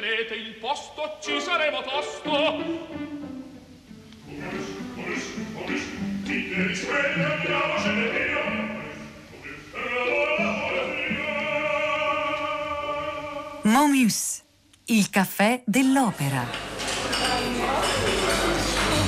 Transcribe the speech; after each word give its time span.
tenete 0.00 0.34
il 0.34 0.54
posto, 0.54 1.18
ci 1.20 1.40
saremo 1.40 1.80
tosto. 1.82 2.32
Momus, 13.62 14.42
il 14.86 15.10
caffè 15.10 15.62
dell'opera. 15.64 16.73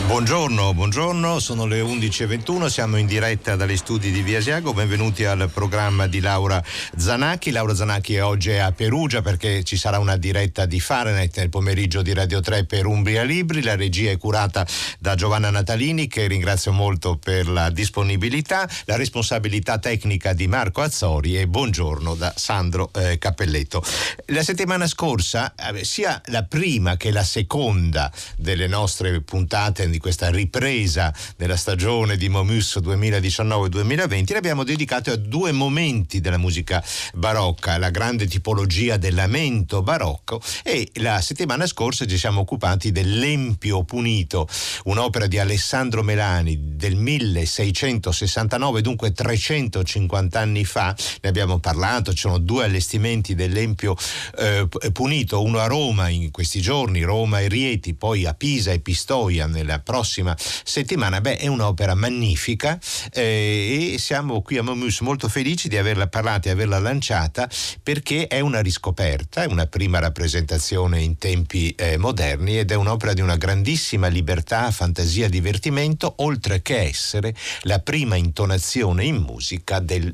Buongiorno, 0.06 0.72
buongiorno, 0.72 1.40
sono 1.40 1.66
le 1.66 1.80
11.21, 1.80 2.66
siamo 2.66 2.96
in 2.96 3.06
diretta 3.06 3.56
dagli 3.56 3.76
studi 3.76 4.12
di 4.12 4.22
Via 4.22 4.38
Asiago, 4.38 4.72
benvenuti 4.72 5.24
al 5.24 5.50
programma 5.52 6.06
di 6.06 6.20
Laura 6.20 6.62
Zanacchi. 6.96 7.50
Laura 7.50 7.74
Zanacchi 7.74 8.16
oggi 8.20 8.50
è 8.50 8.58
a 8.58 8.70
Perugia 8.70 9.20
perché 9.20 9.64
ci 9.64 9.76
sarà 9.76 9.98
una 9.98 10.16
diretta 10.16 10.64
di 10.64 10.78
Fahrenheit 10.78 11.36
nel 11.38 11.48
pomeriggio 11.48 12.02
di 12.02 12.14
Radio 12.14 12.38
3 12.38 12.66
per 12.66 12.86
Umbria 12.86 13.24
Libri, 13.24 13.62
la 13.62 13.74
regia 13.74 14.12
è 14.12 14.16
curata 14.16 14.64
da 15.00 15.16
Giovanna 15.16 15.50
Natalini 15.50 16.06
che 16.06 16.28
ringrazio 16.28 16.70
molto 16.70 17.16
per 17.16 17.48
la 17.48 17.68
disponibilità, 17.70 18.68
la 18.84 18.94
responsabilità 18.94 19.78
tecnica 19.78 20.34
di 20.34 20.46
Marco 20.46 20.82
Azzori 20.82 21.36
e 21.36 21.48
buongiorno 21.48 22.14
da 22.14 22.32
Sandro 22.34 22.90
eh, 22.94 23.18
Cappelletto. 23.18 23.82
La 24.26 24.44
settimana 24.44 24.86
scorsa, 24.86 25.52
eh, 25.56 25.84
sia 25.84 26.22
la 26.26 26.44
prima 26.44 26.96
che 26.96 27.10
la 27.10 27.24
seconda 27.24 28.10
delle 28.36 28.68
nostre 28.68 29.20
puntate 29.20 29.94
di 29.96 29.98
questa 29.98 30.30
ripresa 30.30 31.12
della 31.36 31.56
stagione 31.56 32.18
di 32.18 32.28
Momus 32.28 32.76
2019-2020 32.82 34.32
l'abbiamo 34.34 34.62
dedicato 34.62 35.10
a 35.10 35.16
due 35.16 35.52
momenti 35.52 36.20
della 36.20 36.36
musica 36.36 36.84
barocca, 37.14 37.78
la 37.78 37.88
grande 37.88 38.26
tipologia 38.26 38.98
del 38.98 39.14
lamento 39.14 39.82
barocco 39.82 40.40
e 40.62 40.90
la 40.96 41.20
settimana 41.22 41.66
scorsa 41.66 42.04
ci 42.04 42.18
siamo 42.18 42.40
occupati 42.40 42.92
dell'Empio 42.92 43.84
Punito, 43.84 44.46
un'opera 44.84 45.26
di 45.26 45.38
Alessandro 45.38 46.02
Melani 46.02 46.76
del 46.76 46.96
1669, 46.96 48.82
dunque 48.82 49.12
350 49.12 50.38
anni 50.38 50.64
fa, 50.64 50.94
ne 51.22 51.28
abbiamo 51.28 51.58
parlato, 51.58 52.12
ci 52.12 52.18
sono 52.18 52.38
due 52.38 52.64
allestimenti 52.64 53.34
dell'Empio 53.34 53.96
eh, 54.38 54.68
Punito, 54.92 55.42
uno 55.42 55.58
a 55.58 55.66
Roma 55.66 56.08
in 56.08 56.30
questi 56.30 56.60
giorni, 56.60 57.02
Roma 57.02 57.40
e 57.40 57.48
Rieti, 57.48 57.94
poi 57.94 58.26
a 58.26 58.34
Pisa 58.34 58.72
e 58.72 58.80
Pistoia 58.80 59.46
nella 59.46 59.80
prossima 59.86 60.36
settimana. 60.36 61.20
Beh, 61.20 61.36
è 61.36 61.46
un'opera 61.46 61.94
magnifica 61.94 62.76
eh, 63.12 63.92
e 63.94 63.98
siamo 64.00 64.42
qui 64.42 64.58
a 64.58 64.62
Momus 64.64 65.00
molto 65.00 65.28
felici 65.28 65.68
di 65.68 65.76
averla 65.76 66.08
parlata 66.08 66.48
e 66.48 66.52
averla 66.52 66.80
lanciata 66.80 67.48
perché 67.80 68.26
è 68.26 68.40
una 68.40 68.60
riscoperta, 68.60 69.44
è 69.44 69.46
una 69.46 69.68
prima 69.68 70.00
rappresentazione 70.00 71.00
in 71.00 71.18
tempi 71.18 71.70
eh, 71.76 71.96
moderni 71.98 72.58
ed 72.58 72.72
è 72.72 72.74
un'opera 72.74 73.12
di 73.12 73.20
una 73.20 73.36
grandissima 73.36 74.08
libertà, 74.08 74.72
fantasia, 74.72 75.28
divertimento, 75.28 76.14
oltre 76.16 76.62
che 76.62 76.80
essere 76.80 77.32
la 77.62 77.78
prima 77.78 78.16
intonazione 78.16 79.04
in 79.04 79.16
musica 79.16 79.78
del 79.78 80.12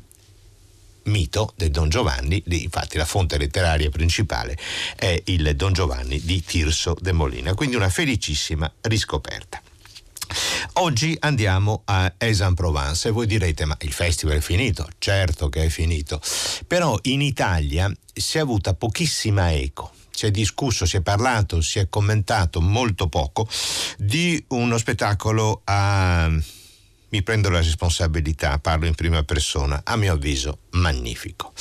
mito 1.05 1.53
del 1.55 1.71
Don 1.71 1.89
Giovanni, 1.89 2.43
infatti 2.45 2.97
la 2.97 3.05
fonte 3.05 3.37
letteraria 3.37 3.89
principale 3.89 4.57
è 4.95 5.21
il 5.25 5.55
Don 5.55 5.73
Giovanni 5.73 6.21
di 6.21 6.43
Tirso 6.43 6.95
de 6.99 7.11
Molina, 7.11 7.53
quindi 7.53 7.75
una 7.75 7.89
felicissima 7.89 8.71
riscoperta. 8.81 9.61
Oggi 10.73 11.15
andiamo 11.19 11.83
a 11.85 12.11
Aix-en-Provence 12.17 13.07
e 13.07 13.11
voi 13.11 13.27
direte 13.27 13.65
ma 13.65 13.77
il 13.81 13.91
festival 13.91 14.37
è 14.37 14.41
finito? 14.41 14.87
Certo 14.97 15.49
che 15.49 15.65
è 15.65 15.69
finito, 15.69 16.21
però 16.65 16.97
in 17.03 17.21
Italia 17.21 17.91
si 18.13 18.37
è 18.37 18.41
avuta 18.41 18.73
pochissima 18.73 19.53
eco 19.53 19.91
si 20.15 20.27
è 20.27 20.31
discusso, 20.31 20.85
si 20.85 20.97
è 20.97 21.01
parlato, 21.01 21.59
si 21.61 21.79
è 21.79 21.89
commentato 21.89 22.61
molto 22.61 23.07
poco 23.07 23.47
di 23.97 24.43
uno 24.49 24.77
spettacolo 24.77 25.61
a 25.63 26.31
mi 27.13 27.21
prendo 27.21 27.51
la 27.51 27.59
responsabilità, 27.59 28.57
parlo 28.57 28.87
in 28.87 28.95
prima 28.95 29.21
persona, 29.21 29.81
a 29.83 29.95
mio 29.95 30.13
avviso 30.13 30.61
magnifico, 30.71 31.53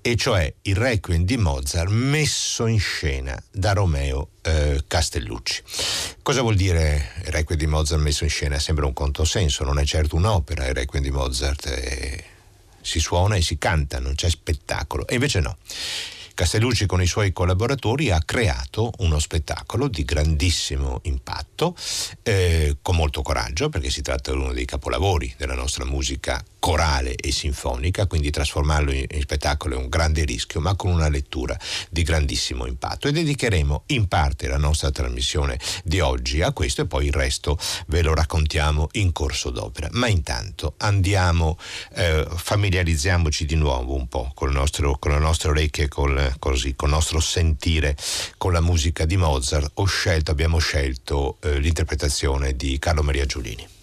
e 0.00 0.16
cioè 0.16 0.50
il 0.62 0.76
Requiem 0.76 1.24
di 1.24 1.36
Mozart 1.36 1.90
messo 1.90 2.64
in 2.64 2.80
scena 2.80 3.40
da 3.50 3.74
Romeo 3.74 4.30
eh, 4.40 4.82
Castellucci. 4.86 5.62
Cosa 6.22 6.40
vuol 6.40 6.54
dire 6.54 7.12
il 7.26 7.32
Requiem 7.32 7.58
di 7.58 7.66
Mozart 7.66 8.00
messo 8.00 8.24
in 8.24 8.30
scena? 8.30 8.58
Sembra 8.58 8.86
un 8.86 8.94
controsenso, 8.94 9.62
non 9.62 9.78
è 9.78 9.84
certo 9.84 10.16
un'opera 10.16 10.66
il 10.68 10.74
Requiem 10.74 11.02
di 11.02 11.10
Mozart. 11.10 11.66
Eh, 11.66 12.24
si 12.80 12.98
suona 12.98 13.36
e 13.36 13.42
si 13.42 13.58
canta, 13.58 13.98
non 13.98 14.14
c'è 14.14 14.30
spettacolo. 14.30 15.06
E 15.06 15.14
invece 15.14 15.40
no. 15.40 15.58
Castellucci 16.34 16.86
con 16.86 17.00
i 17.00 17.06
suoi 17.06 17.32
collaboratori 17.32 18.10
ha 18.10 18.20
creato 18.20 18.90
uno 18.98 19.20
spettacolo 19.20 19.86
di 19.86 20.04
grandissimo 20.04 20.98
impatto, 21.04 21.76
eh, 22.24 22.78
con 22.82 22.96
molto 22.96 23.22
coraggio, 23.22 23.68
perché 23.68 23.88
si 23.88 24.02
tratta 24.02 24.32
di 24.32 24.38
uno 24.38 24.52
dei 24.52 24.64
capolavori 24.64 25.32
della 25.38 25.54
nostra 25.54 25.84
musica 25.84 26.44
corale 26.64 27.14
e 27.16 27.30
sinfonica, 27.30 28.06
quindi 28.06 28.30
trasformarlo 28.30 28.90
in, 28.90 29.04
in, 29.10 29.20
spettacolo 29.20 29.74
è 29.74 29.76
un 29.76 29.90
grande 29.90 30.24
rischio, 30.24 30.60
ma 30.60 30.74
con 30.76 30.92
una 30.92 31.10
lettura 31.10 31.58
di 31.90 32.02
grandissimo 32.02 32.64
impatto. 32.64 33.06
E 33.06 33.12
dedicheremo 33.12 33.82
in 33.88 34.08
parte 34.08 34.48
la 34.48 34.56
nostra 34.56 34.90
trasmissione 34.90 35.60
di 35.84 36.00
oggi 36.00 36.40
a 36.40 36.52
questo 36.52 36.80
e 36.80 36.86
poi 36.86 37.04
il 37.04 37.12
resto 37.12 37.58
ve 37.88 38.00
lo 38.00 38.14
raccontiamo 38.14 38.88
in 38.92 39.12
corso 39.12 39.50
d'opera. 39.50 39.90
Ma 39.92 40.06
intanto 40.06 40.72
andiamo, 40.78 41.58
eh, 41.96 42.26
familiarizziamoci 42.34 43.44
di 43.44 43.56
nuovo 43.56 43.94
un 43.94 44.08
po' 44.08 44.32
con, 44.32 44.50
nostro, 44.50 44.96
con 44.98 45.10
le 45.12 45.18
nostre 45.18 45.50
orecchie, 45.50 45.88
col, 45.88 46.34
così, 46.38 46.74
con 46.74 46.88
il 46.88 46.94
nostro 46.94 47.20
sentire, 47.20 47.94
con 48.38 48.52
la 48.54 48.62
musica 48.62 49.04
di 49.04 49.18
Mozart. 49.18 49.70
Scelto, 49.84 50.30
abbiamo 50.30 50.56
scelto 50.56 51.36
eh, 51.42 51.58
l'interpretazione 51.58 52.56
di 52.56 52.78
Carlo 52.78 53.02
Maria 53.02 53.26
Giulini. 53.26 53.74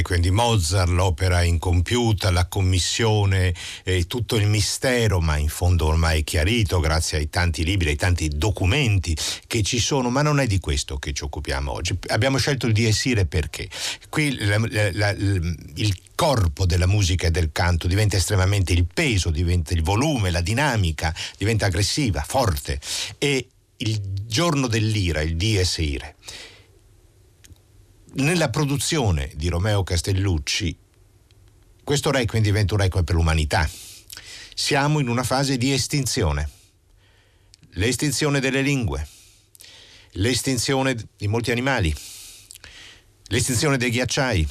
Requiem 0.00 0.22
di 0.22 0.30
Mozart, 0.30 0.88
l'opera 0.88 1.42
incompiuta, 1.42 2.30
la 2.30 2.46
commissione, 2.46 3.54
eh, 3.84 4.06
tutto 4.06 4.36
il 4.36 4.46
mistero, 4.46 5.20
ma 5.20 5.36
in 5.36 5.48
fondo 5.48 5.86
ormai 5.86 6.24
chiarito 6.24 6.80
grazie 6.80 7.18
ai 7.18 7.28
tanti 7.28 7.64
libri, 7.64 7.90
ai 7.90 7.96
tanti 7.96 8.28
documenti 8.28 9.14
che 9.46 9.62
ci 9.62 9.78
sono, 9.78 10.08
ma 10.08 10.22
non 10.22 10.40
è 10.40 10.46
di 10.46 10.58
questo 10.58 10.96
che 10.96 11.12
ci 11.12 11.22
occupiamo 11.24 11.70
oggi. 11.70 11.98
Abbiamo 12.08 12.38
scelto 12.38 12.66
il 12.66 12.72
Dies 12.72 13.04
Irae 13.04 13.26
perché 13.26 13.68
qui 14.08 14.34
la, 14.38 14.56
la, 14.58 14.90
la, 14.92 15.10
il 15.10 15.94
corpo 16.14 16.64
della 16.64 16.86
musica 16.86 17.26
e 17.26 17.30
del 17.30 17.50
canto 17.52 17.86
diventa 17.86 18.16
estremamente 18.16 18.72
il 18.72 18.86
peso, 18.86 19.28
diventa 19.28 19.74
il 19.74 19.82
volume, 19.82 20.30
la 20.30 20.40
dinamica, 20.40 21.14
diventa 21.36 21.66
aggressiva, 21.66 22.24
forte 22.26 22.80
e 23.18 23.48
il 23.76 24.00
giorno 24.26 24.66
dell'ira, 24.66 25.20
il 25.20 25.36
Dies 25.36 25.76
Irae 25.76 26.14
nella 28.14 28.50
produzione 28.50 29.30
di 29.34 29.48
Romeo 29.48 29.82
Castellucci 29.82 30.76
questo 31.90 32.12
requiem 32.12 32.42
diventa 32.42 32.74
un 32.74 32.80
requiem 32.80 33.02
per 33.02 33.16
l'umanità. 33.16 33.68
Siamo 34.54 35.00
in 35.00 35.08
una 35.08 35.24
fase 35.24 35.56
di 35.56 35.72
estinzione. 35.72 36.48
L'estinzione 37.70 38.38
delle 38.38 38.62
lingue, 38.62 39.04
l'estinzione 40.12 40.94
di 41.16 41.26
molti 41.26 41.50
animali, 41.50 41.92
l'estinzione 43.24 43.76
dei 43.76 43.90
ghiacciai, 43.90 44.48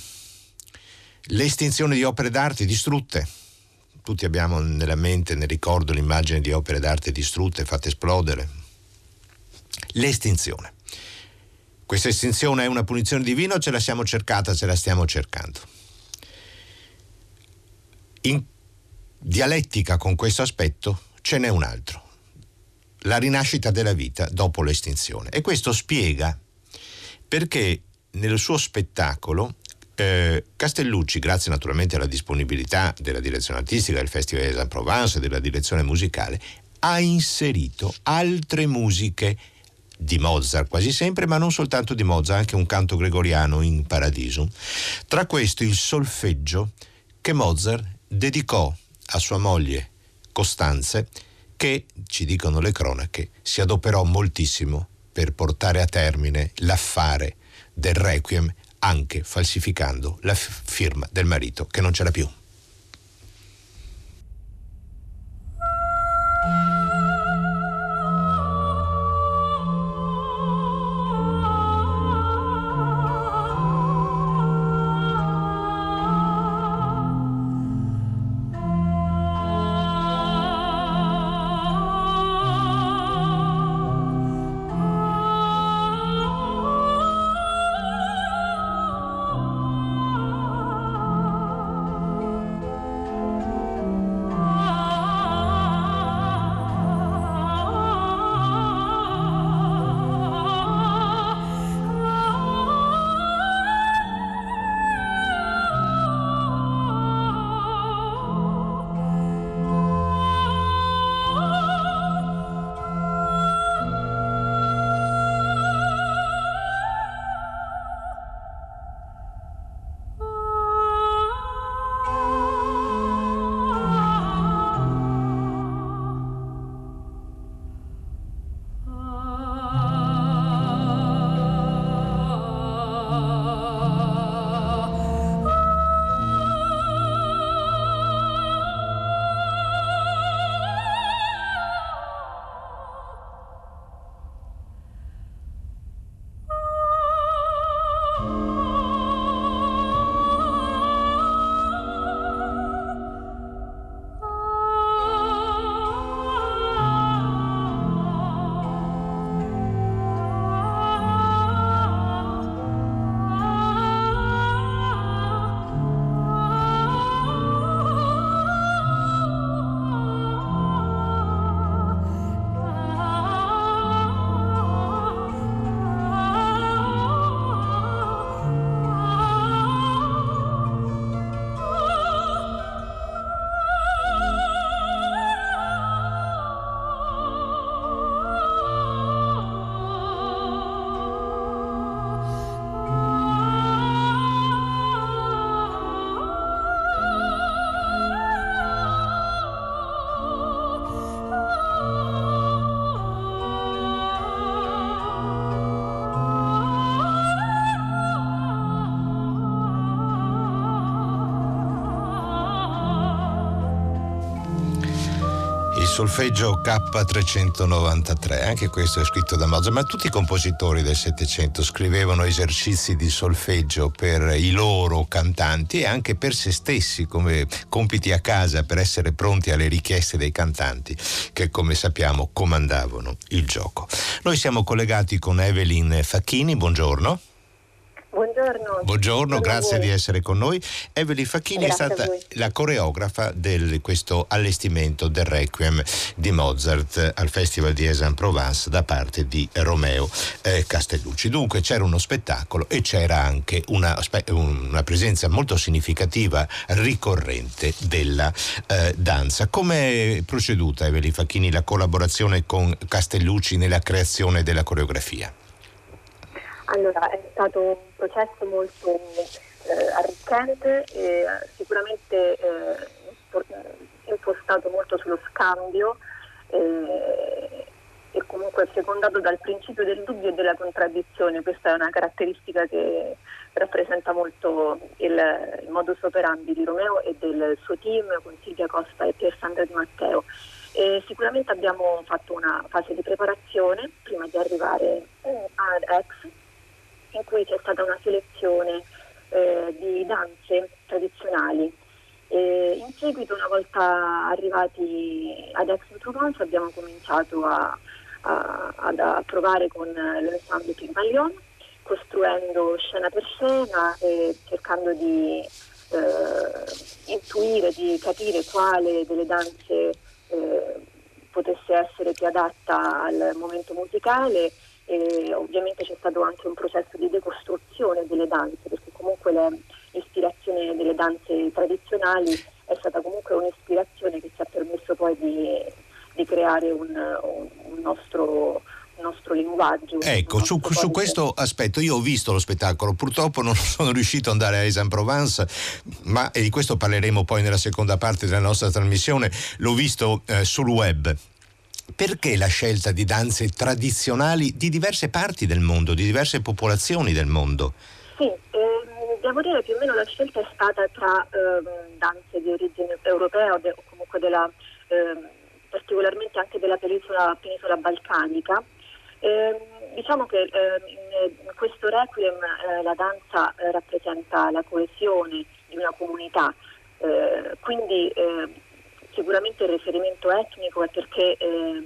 l'estinzione 1.27 1.95
di 1.95 2.03
opere 2.03 2.29
d'arte 2.29 2.65
distrutte. 2.65 3.25
Tutti 4.03 4.25
abbiamo 4.25 4.59
nella 4.59 4.95
mente, 4.95 5.35
nel 5.35 5.47
ricordo, 5.47 5.93
l'immagine 5.93 6.41
di 6.41 6.51
opere 6.51 6.79
d'arte 6.79 7.13
distrutte, 7.13 7.63
fatte 7.63 7.87
esplodere. 7.87 8.49
L'estinzione. 9.93 10.73
Questa 11.89 12.09
estinzione 12.09 12.65
è 12.65 12.67
una 12.67 12.83
punizione 12.83 13.23
divina 13.23 13.55
o 13.55 13.57
ce 13.57 13.71
la 13.71 13.79
siamo 13.79 14.05
cercata, 14.05 14.53
ce 14.53 14.67
la 14.67 14.75
stiamo 14.75 15.07
cercando? 15.07 15.59
In 18.21 18.43
dialettica 19.17 19.97
con 19.97 20.13
questo 20.13 20.43
aspetto 20.43 21.01
ce 21.21 21.39
n'è 21.39 21.47
un 21.47 21.63
altro, 21.63 22.03
la 22.99 23.17
rinascita 23.17 23.71
della 23.71 23.93
vita 23.93 24.29
dopo 24.29 24.61
l'estinzione. 24.61 25.31
E 25.31 25.41
questo 25.41 25.73
spiega 25.73 26.39
perché 27.27 27.81
nel 28.11 28.37
suo 28.37 28.57
spettacolo 28.57 29.55
eh, 29.95 30.45
Castellucci, 30.55 31.17
grazie 31.17 31.49
naturalmente 31.49 31.95
alla 31.95 32.05
disponibilità 32.05 32.93
della 32.99 33.19
direzione 33.19 33.61
artistica 33.61 33.97
del 33.97 34.09
Festival 34.09 34.43
di 34.43 34.49
Aix-en-Provence 34.49 35.17
e 35.17 35.21
della 35.21 35.39
direzione 35.39 35.81
musicale, 35.81 36.39
ha 36.81 36.99
inserito 36.99 37.91
altre 38.03 38.67
musiche 38.67 39.35
di 40.01 40.17
Mozart 40.17 40.69
quasi 40.69 40.93
sempre, 40.93 41.27
ma 41.27 41.37
non 41.37 41.51
soltanto 41.51 41.93
di 41.93 42.03
Mozart, 42.03 42.39
anche 42.39 42.55
un 42.55 42.65
canto 42.65 42.95
gregoriano 42.95 43.61
in 43.61 43.85
Paradiso. 43.85 44.49
Tra 45.07 45.25
questo 45.25 45.63
il 45.63 45.75
solfeggio 45.75 46.71
che 47.19 47.33
Mozart 47.33 47.85
dedicò 48.07 48.73
a 49.11 49.19
sua 49.19 49.37
moglie 49.37 49.89
Costanze, 50.31 51.09
che, 51.57 51.85
ci 52.07 52.23
dicono 52.23 52.61
le 52.61 52.71
cronache, 52.71 53.31
si 53.41 53.59
adoperò 53.59 54.05
moltissimo 54.05 54.87
per 55.11 55.33
portare 55.33 55.81
a 55.81 55.85
termine 55.85 56.51
l'affare 56.57 57.35
del 57.73 57.95
requiem, 57.95 58.51
anche 58.79 59.23
falsificando 59.23 60.19
la 60.21 60.33
firma 60.33 61.05
del 61.11 61.25
marito 61.25 61.65
che 61.65 61.81
non 61.81 61.91
c'era 61.91 62.11
più. 62.11 62.25
Solfeggio 215.99 216.61
K393, 216.63 218.45
anche 218.45 218.69
questo 218.69 219.01
è 219.01 219.03
scritto 219.03 219.35
da 219.35 219.45
Mozart, 219.47 219.73
ma 219.73 219.83
tutti 219.83 220.07
i 220.07 220.09
compositori 220.09 220.81
del 220.81 220.95
Settecento 220.95 221.61
scrivevano 221.61 222.23
esercizi 222.23 222.95
di 222.95 223.09
solfeggio 223.09 223.89
per 223.89 224.33
i 224.33 224.51
loro 224.51 225.07
cantanti 225.09 225.81
e 225.81 225.87
anche 225.87 226.15
per 226.15 226.33
se 226.33 226.53
stessi 226.53 227.05
come 227.05 227.45
compiti 227.67 228.13
a 228.13 228.21
casa 228.21 228.63
per 228.63 228.77
essere 228.77 229.11
pronti 229.11 229.51
alle 229.51 229.67
richieste 229.67 230.15
dei 230.15 230.31
cantanti 230.31 230.95
che 231.33 231.49
come 231.49 231.75
sappiamo 231.75 232.29
comandavano 232.31 233.17
il 233.31 233.45
gioco. 233.45 233.85
Noi 234.23 234.37
siamo 234.37 234.63
collegati 234.63 235.19
con 235.19 235.41
Evelyn 235.41 235.99
Facchini, 236.01 236.55
buongiorno. 236.55 237.28
Buongiorno 238.39 238.83
buongiorno. 238.85 239.39
Grazie 239.41 239.79
di 239.79 239.89
essere 239.89 240.21
con 240.21 240.37
noi. 240.37 240.61
Evelyn 240.93 241.25
Facchini 241.25 241.65
Grazie 241.65 241.85
è 241.85 241.89
stata 241.93 242.09
la 242.35 242.51
coreografa 242.53 243.33
di 243.33 243.81
questo 243.81 244.27
allestimento 244.29 245.09
del 245.09 245.25
Requiem 245.25 245.83
di 246.15 246.31
Mozart 246.31 247.11
al 247.15 247.27
Festival 247.27 247.73
di 247.73 247.85
Aix-en-Provence 247.85 248.69
da 248.69 248.83
parte 248.83 249.27
di 249.27 249.47
Romeo 249.51 250.09
eh, 250.43 250.63
Castellucci. 250.65 251.27
Dunque 251.27 251.59
c'era 251.59 251.83
uno 251.83 251.97
spettacolo 251.97 252.69
e 252.69 252.79
c'era 252.79 253.21
anche 253.21 253.61
una, 253.67 253.99
una 254.29 254.83
presenza 254.83 255.27
molto 255.27 255.57
significativa, 255.57 256.47
ricorrente 256.67 257.73
della 257.79 258.33
eh, 258.67 258.93
danza. 258.95 259.47
Come 259.47 260.17
è 260.17 260.21
proceduta 260.21 260.85
Evelyn 260.85 261.11
Facchini 261.11 261.51
la 261.51 261.63
collaborazione 261.63 262.45
con 262.45 262.73
Castellucci 262.87 263.57
nella 263.57 263.79
creazione 263.79 264.43
della 264.43 264.63
coreografia? 264.63 265.33
Allora, 266.71 267.09
è 267.09 267.19
stato 267.31 267.59
un 267.61 267.77
processo 267.95 268.45
molto 268.45 268.99
eh, 269.63 269.87
arricchente 269.97 270.83
e 270.93 271.25
sicuramente 271.55 272.37
eh, 272.37 272.87
impostato 274.05 274.69
molto 274.69 274.97
sullo 274.99 275.19
scambio 275.29 275.97
eh, 276.49 277.65
e 278.11 278.23
comunque 278.27 278.69
secondato 278.73 279.19
dal 279.19 279.39
principio 279.39 279.83
del 279.83 280.03
dubbio 280.03 280.29
e 280.29 280.33
della 280.33 280.53
contraddizione. 280.53 281.41
Questa 281.41 281.71
è 281.71 281.73
una 281.73 281.89
caratteristica 281.89 282.67
che 282.67 283.17
rappresenta 283.53 284.11
molto 284.13 284.79
il, 284.97 285.59
il 285.63 285.69
modus 285.69 285.97
operandi 286.03 286.53
di 286.53 286.63
Romeo 286.63 287.01
e 287.01 287.15
del 287.17 287.57
suo 287.63 287.77
team 287.79 288.05
con 288.21 288.35
Silvia 288.43 288.67
Costa 288.67 289.05
e 289.05 289.13
Pier 289.13 289.35
Sandra 289.39 289.65
Di 289.65 289.73
Matteo. 289.73 290.23
E 290.73 291.03
sicuramente 291.07 291.51
abbiamo 291.51 292.03
fatto 292.05 292.33
una 292.33 292.63
fase 292.69 292.93
di 292.93 293.01
preparazione 293.01 293.89
prima 294.03 294.27
di 294.27 294.37
arrivare 294.37 295.07
eh, 295.23 295.49
ad 295.55 295.83
Ex 295.87 296.37
in 297.11 297.23
cui 297.23 297.45
c'è 297.45 297.57
stata 297.59 297.83
una 297.83 297.97
selezione 298.01 298.83
eh, 299.29 299.75
di 299.79 300.05
danze 300.05 300.69
tradizionali. 300.87 301.71
E 302.27 302.77
in 302.77 302.93
seguito, 302.93 303.33
una 303.33 303.47
volta 303.47 304.27
arrivati 304.27 305.49
ad 305.53 305.69
Aix-en-Provence, 305.69 306.43
abbiamo 306.43 306.69
cominciato 306.69 307.43
a, 307.43 307.75
a, 308.21 308.73
a 308.75 309.23
provare 309.25 309.67
con 309.67 309.87
l'ensemble 309.87 310.73
Pygmalion, 310.73 311.33
costruendo 311.81 312.77
scena 312.77 313.09
per 313.09 313.23
scena 313.23 313.95
e 313.99 314.35
cercando 314.47 314.93
di 314.93 315.39
eh, 315.41 317.11
intuire, 317.11 317.71
di 317.71 317.97
capire 317.99 318.43
quale 318.43 319.05
delle 319.07 319.25
danze 319.25 319.91
eh, 320.27 320.75
potesse 321.31 321.73
essere 321.73 322.11
più 322.11 322.27
adatta 322.27 323.05
al 323.05 323.31
momento 323.35 323.73
musicale 323.73 324.51
e 324.89 325.31
ovviamente 325.35 325.85
c'è 325.85 325.95
stato 325.99 326.23
anche 326.23 326.47
un 326.47 326.55
processo 326.55 326.97
di 326.97 327.07
decostruzione 327.09 328.07
delle 328.07 328.25
danze, 328.25 328.67
perché 328.67 328.89
comunque 328.91 329.31
l'ispirazione 329.91 330.75
delle 330.75 330.95
danze 330.95 331.51
tradizionali 331.53 332.33
è 332.65 332.73
stata 332.79 332.99
comunque 332.99 333.35
un'ispirazione 333.35 334.19
che 334.19 334.31
ci 334.35 334.41
ha 334.41 334.47
permesso 334.49 334.95
poi 334.95 335.15
di, 335.19 335.63
di 336.15 336.25
creare 336.25 336.71
un, 336.71 336.89
un, 336.89 337.81
nostro 337.81 338.61
nostro 338.99 339.33
linguaggio. 339.33 340.01
Ecco, 340.01 340.43
su, 340.43 340.59
su, 340.71 340.91
questo 340.91 341.29
aspetto 341.29 341.79
io 341.79 341.95
ho 341.95 342.01
visto 342.01 342.33
lo 342.33 342.39
spettacolo, 342.39 342.93
purtroppo 342.93 343.41
non 343.41 343.55
sono 343.55 343.91
riuscito 343.91 344.29
ad 344.29 344.41
andare 344.41 344.57
a 344.57 344.59
Aix-en-Provence, 344.61 345.47
ma 346.05 346.31
e 346.31 346.41
di 346.41 346.49
questo 346.49 346.75
parleremo 346.75 347.23
poi 347.23 347.41
nella 347.41 347.57
seconda 347.57 347.97
parte 347.97 348.25
della 348.25 348.39
nostra 348.39 348.69
trasmissione, 348.69 349.31
l'ho 349.59 349.73
visto 349.73 350.23
eh, 350.25 350.43
sul 350.43 350.67
web 350.67 351.15
perché 351.95 352.37
la 352.37 352.47
scelta 352.47 352.91
di 352.91 353.03
danze 353.03 353.47
tradizionali 353.49 354.55
di 354.55 354.69
diverse 354.69 355.09
parti 355.09 355.45
del 355.45 355.59
mondo, 355.59 355.93
di 355.93 356.03
diverse 356.03 356.41
popolazioni 356.41 357.13
del 357.13 357.25
mondo? 357.25 357.73
Sì, 358.17 358.25
ehm, 358.25 359.19
devo 359.21 359.41
dire 359.41 359.63
più 359.63 359.73
o 359.75 359.79
meno 359.79 359.93
la 359.93 360.05
scelta 360.05 360.39
è 360.39 360.47
stata 360.53 360.87
tra 360.91 361.27
ehm, 361.29 361.97
danze 361.97 362.41
di 362.41 362.51
origine 362.51 362.97
europea 363.03 363.53
o, 363.53 363.57
de- 363.59 363.71
o 363.71 363.83
comunque 363.89 364.19
della, 364.19 364.49
ehm, 364.87 365.27
particolarmente 365.69 366.39
anche 366.39 366.59
della 366.59 366.77
penisola, 366.77 367.37
penisola 367.39 367.77
balcanica. 367.77 368.63
Ehm, 369.19 369.57
diciamo 369.95 370.25
che 370.25 370.41
ehm, 370.41 370.87
in 371.27 371.51
questo 371.55 371.89
requiem 371.89 372.35
eh, 372.35 372.83
la 372.83 372.93
danza 372.95 373.53
eh, 373.55 373.71
rappresenta 373.71 374.49
la 374.51 374.63
coesione 374.63 375.45
di 375.67 375.77
una 375.77 375.93
comunità, 375.97 376.53
eh, 376.99 377.57
quindi 377.59 378.07
ehm, 378.15 378.53
sicuramente 379.19 379.65
il 379.65 379.71
riferimento 379.71 380.31
etnico 380.31 380.81
è 380.81 380.87
perché 380.87 381.35
eh, 381.35 381.83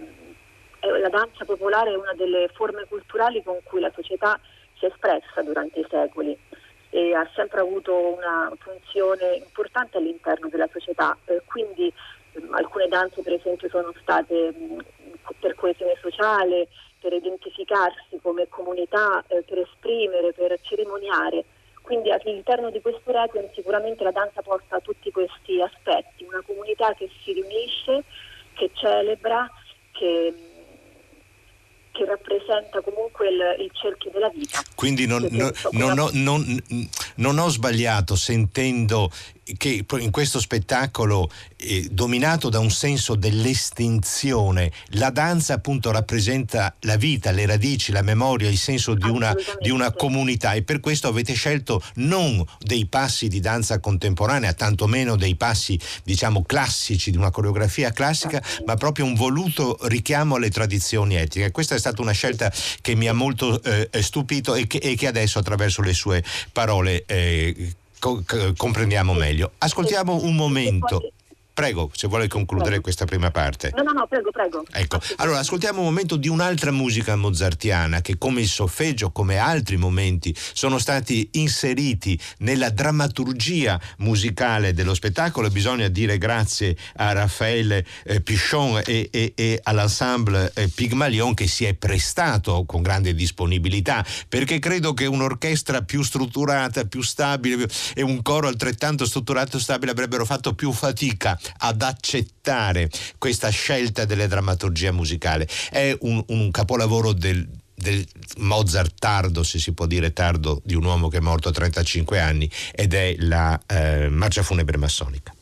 la 1.00 1.10
danza 1.10 1.46
popolare 1.46 1.92
è 1.92 1.96
una 1.96 2.14
delle 2.14 2.48
forme 2.54 2.86
culturali 2.88 3.42
con 3.42 3.58
cui 3.64 3.80
la 3.80 3.92
società 3.96 4.40
si 4.78 4.86
è 4.86 4.90
espressa 4.90 5.42
durante 5.42 5.80
i 5.80 5.86
secoli 5.90 6.38
e 6.92 7.16
ha 7.16 7.28
sempre 7.34 7.62
avuto 7.62 7.98
una 7.98 8.52
funzione 8.60 9.38
importante 9.38 9.98
all'interno 9.98 10.48
della 10.48 10.70
società. 10.72 11.18
Eh, 11.26 11.42
quindi 11.46 11.88
eh, 11.88 12.48
alcune 12.52 12.88
danze 12.88 13.24
per 13.24 13.34
esempio 13.34 13.68
sono 13.70 13.92
state 14.00 14.52
mh, 14.52 14.86
per 15.40 15.56
coesione 15.56 15.98
sociale, 16.02 16.68
per 17.00 17.14
identificarsi 17.14 18.20
come 18.22 18.48
comunità, 18.48 19.24
eh, 19.28 19.42
per 19.42 19.58
esprimere, 19.58 20.34
per 20.34 20.60
cerimoniare 20.62 21.46
quindi 21.84 22.10
all'interno 22.12 22.72
di 22.72 22.80
questo 22.80 23.12
requiem 23.12 23.52
sicuramente 23.54 24.04
la 24.04 24.12
danza 24.12 24.42
porta 24.42 24.80
tutti 24.80 25.12
questi 25.12 25.62
aspetti, 25.62 26.24
una 26.24 26.42
comunità 26.46 26.94
che 26.94 27.10
si 27.22 27.34
riunisce, 27.34 28.06
che 28.54 28.72
celebra, 28.74 29.52
che, 29.92 30.34
che 31.92 32.06
rappresenta 32.06 32.80
comunque 32.80 33.28
il, 33.28 33.66
il, 33.66 33.72
cerchio 33.74 34.12
della 34.12 34.30
vita. 34.30 34.62
Quindi 34.76 35.06
non, 35.06 35.28
non, 35.30 35.52
non, 35.72 36.00
ho, 36.00 36.10
non, 37.16 37.38
ho, 37.38 37.50
sbagliato 37.50 38.16
sentendo 38.16 39.12
che 39.58 39.86
in 40.00 40.12
questo 40.12 40.40
spettacolo 40.40 41.30
eh, 41.58 41.88
dominato 41.92 42.50
da 42.50 42.60
un 42.60 42.72
senso 42.72 43.16
dell'estinzione, 43.16 44.72
la 44.92 45.10
danza 45.10 45.56
appunto 45.56 45.92
rappresenta 45.92 46.76
la 46.82 46.96
vita, 46.96 47.32
le 47.32 47.46
radici, 47.46 47.92
la 47.92 48.02
memoria, 48.02 48.50
il 48.50 48.58
senso 48.58 48.94
di 48.94 49.10
una, 49.10 49.34
di 49.60 49.70
una 49.70 49.92
comunità. 49.92 50.54
E 50.54 50.64
per 50.64 50.80
questo 50.80 51.08
avete 51.08 51.34
scelto 51.34 51.82
non 51.96 52.44
dei 52.60 52.86
passi 52.86 53.28
di 53.28 53.40
danza 53.40 53.80
contemporanea, 53.80 54.54
tantomeno 54.54 55.16
dei 55.16 55.36
passi 55.36 55.80
diciamo 56.04 56.44
classici 56.44 57.12
di 57.12 57.18
una 57.18 57.32
coreografia 57.32 57.92
classica, 57.92 58.42
ma 58.66 58.76
proprio 58.76 59.06
un 59.06 59.16
voluto 59.16 59.78
richiamo 59.84 60.36
alle 60.36 60.50
tradizioni 60.50 61.16
etniche. 61.16 61.52
Questa 61.52 61.76
è 61.76 61.80
stata 61.80 62.02
una 62.02 62.12
scelta 62.12 62.52
che 62.82 62.96
mi 62.96 63.08
ha 63.08 63.14
molto 63.14 63.62
eh, 63.64 63.90
stupito 64.02 64.56
e 64.56 64.68
che, 64.68 64.78
e 64.78 64.96
che, 64.96 65.08
adesso 65.08 65.40
attraverso 65.40 65.82
le 65.82 65.94
sue 65.94 66.24
parole 66.52 67.04
eh, 67.06 67.76
comprendiamo 68.58 69.14
meglio. 69.14 69.52
Ascoltiamo 69.60 70.22
un 70.24 70.36
momento. 70.36 71.02
Prego, 71.54 71.92
se 71.94 72.08
vuole 72.08 72.28
concludere 72.28 72.82
questa 72.82 73.06
prima 73.06 73.30
parte. 73.30 73.72
No, 73.76 73.84
no, 73.84 73.92
no, 73.92 74.08
prego, 74.08 74.32
prego. 74.32 74.64
Ecco, 74.72 75.00
allora 75.18 75.38
ascoltiamo 75.38 75.80
un 75.80 75.86
momento 75.86 76.16
di 76.16 76.28
un'altra 76.28 76.72
musica 76.72 77.16
mozartiana 77.16 78.02
che 78.02 78.18
come 78.18 78.42
il 78.42 78.48
solfeggio, 78.48 79.12
come 79.12 79.38
altri 79.38 79.78
momenti, 79.78 80.36
sono 80.36 80.80
stati 80.80 81.30
inseriti 81.34 82.20
nella 82.40 82.72
drammaturgia 82.72 83.80
musicale 83.98 84.74
dello 84.74 84.96
spettacolo. 84.96 85.52
Bisogna 85.52 85.90
dire 85.90 86.18
grazie 86.18 86.76
a 86.96 87.12
Raffaele 87.12 87.86
eh, 88.06 88.20
Pichon 88.22 88.82
e, 88.84 89.10
e, 89.12 89.34
e 89.36 89.60
all'ensemble 89.62 90.52
eh, 90.56 90.70
Pygmalion 90.70 91.36
che 91.36 91.46
si 91.46 91.66
è 91.66 91.76
prestato 91.76 92.64
con 92.66 92.82
grande 92.82 93.14
disponibilità, 93.14 94.04
perché 94.28 94.58
credo 94.58 94.96
che 94.96 95.06
un'orchestra 95.06 95.84
più 95.84 96.02
strutturata, 96.02 96.86
più 96.86 97.04
stabile 97.04 97.68
e 97.94 98.02
un 98.02 98.24
coro 98.24 98.48
altrettanto 98.48 99.06
strutturato 99.06 99.58
e 99.58 99.60
stabile 99.60 99.92
avrebbero 99.92 100.26
fatto 100.26 100.56
più 100.56 100.72
fatica 100.72 101.38
ad 101.58 101.82
accettare 101.82 102.90
questa 103.18 103.50
scelta 103.50 104.06
delle 104.06 104.28
drammaturgia 104.28 104.92
musicale. 104.92 105.48
È 105.70 105.96
un, 106.02 106.24
un 106.28 106.52
capolavoro 106.52 107.14
del, 107.14 107.48
del 107.74 108.06
Mozart 108.38 108.96
tardo, 109.00 109.44
se 109.44 109.60
si 109.60 109.74
può 109.74 109.86
dire 109.86 110.14
tardo, 110.14 110.62
di 110.64 110.76
un 110.76 110.86
uomo 110.86 111.08
che 111.08 111.18
è 111.18 111.22
morto 111.22 111.50
a 111.50 111.52
35 111.52 112.20
anni 112.20 112.50
ed 112.72 112.94
è 112.94 113.16
la 113.20 113.60
eh, 113.68 114.10
marcia 114.10 114.44
funebre 114.44 114.78
massonica. 114.78 115.34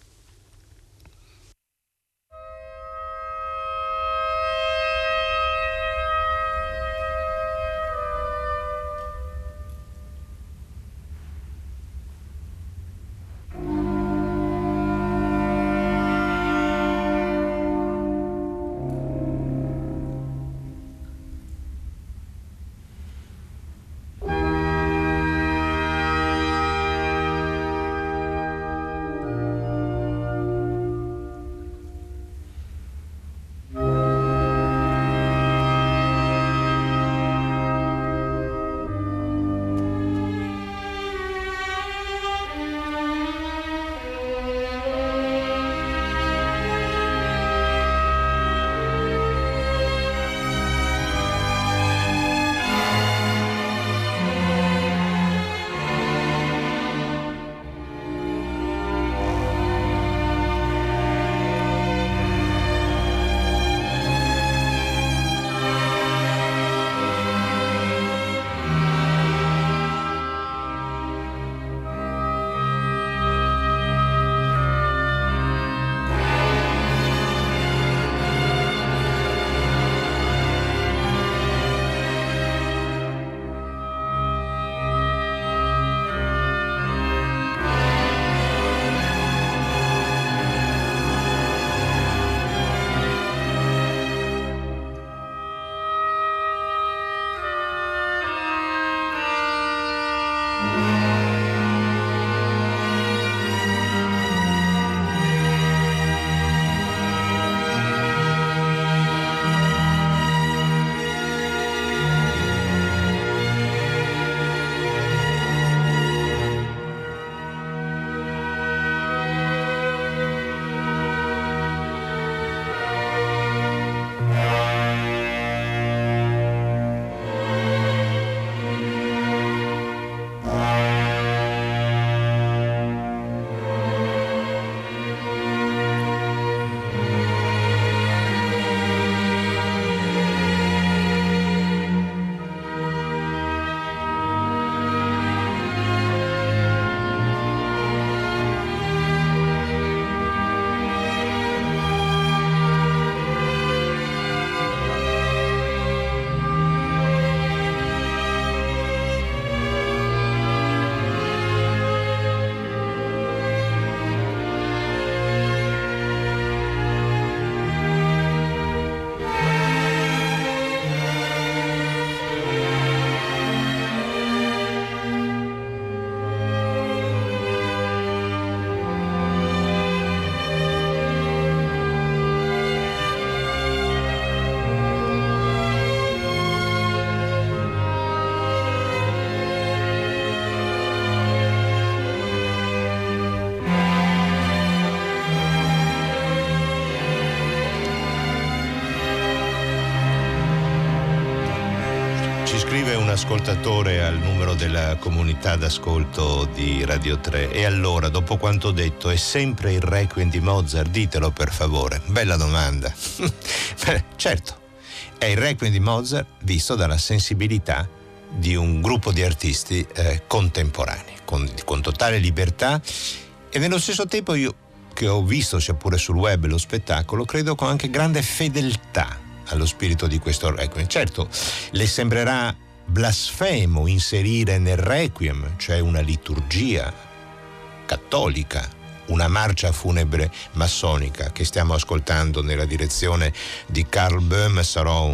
Ascoltatore 203.41 204.03
al 204.03 204.19
numero 204.19 204.53
della 204.53 204.97
comunità 204.97 205.55
d'ascolto 205.55 206.47
di 206.53 206.85
Radio 206.85 207.17
3. 207.17 207.51
E 207.51 207.65
allora, 207.65 208.07
dopo 208.07 208.37
quanto 208.37 208.69
detto, 208.69 209.09
è 209.09 209.15
sempre 209.15 209.73
il 209.73 209.81
Requiem 209.81 210.29
di 210.29 210.39
Mozart? 210.39 210.91
Ditelo 210.91 211.31
per 211.31 211.51
favore. 211.51 212.03
Bella 212.05 212.35
domanda. 212.35 212.93
Certo, 214.15 214.59
è 215.17 215.25
il 215.25 215.37
Requiem 215.37 215.71
di 215.71 215.79
Mozart 215.79 216.27
visto 216.43 216.75
dalla 216.75 216.99
sensibilità 216.99 217.89
di 218.29 218.55
un 218.55 218.79
gruppo 218.79 219.11
di 219.11 219.23
artisti 219.23 219.85
eh, 219.91 220.21
contemporanei, 220.27 221.15
con, 221.25 221.49
con 221.65 221.81
totale 221.81 222.19
libertà 222.19 222.79
e 223.49 223.57
nello 223.57 223.79
stesso 223.79 224.05
tempo 224.05 224.35
io 224.35 224.53
che 224.93 225.07
ho 225.07 225.23
visto, 225.23 225.59
sia 225.59 225.73
pure 225.73 225.97
sul 225.97 226.17
web, 226.17 226.45
lo 226.45 226.59
spettacolo, 226.59 227.25
credo 227.25 227.55
con 227.55 227.69
anche 227.69 227.89
grande 227.89 228.21
fedeltà 228.21 229.19
allo 229.47 229.65
spirito 229.65 230.05
di 230.05 230.19
questo 230.19 230.53
requiem. 230.53 230.85
Certo, 230.85 231.27
le 231.71 231.87
sembrerà 231.87 232.69
blasfemo 232.91 233.87
inserire 233.87 234.57
nel 234.57 234.75
requiem, 234.75 235.55
cioè 235.57 235.79
una 235.79 236.01
liturgia 236.01 236.93
cattolica, 237.85 238.69
una 239.07 239.29
marcia 239.29 239.71
funebre 239.71 240.29
massonica 240.53 241.31
che 241.31 241.45
stiamo 241.45 241.73
ascoltando 241.73 242.43
nella 242.43 242.65
direzione 242.65 243.33
di 243.65 243.85
Carl 243.87 244.21
Böhm, 244.21 244.61
sarò 244.61 245.05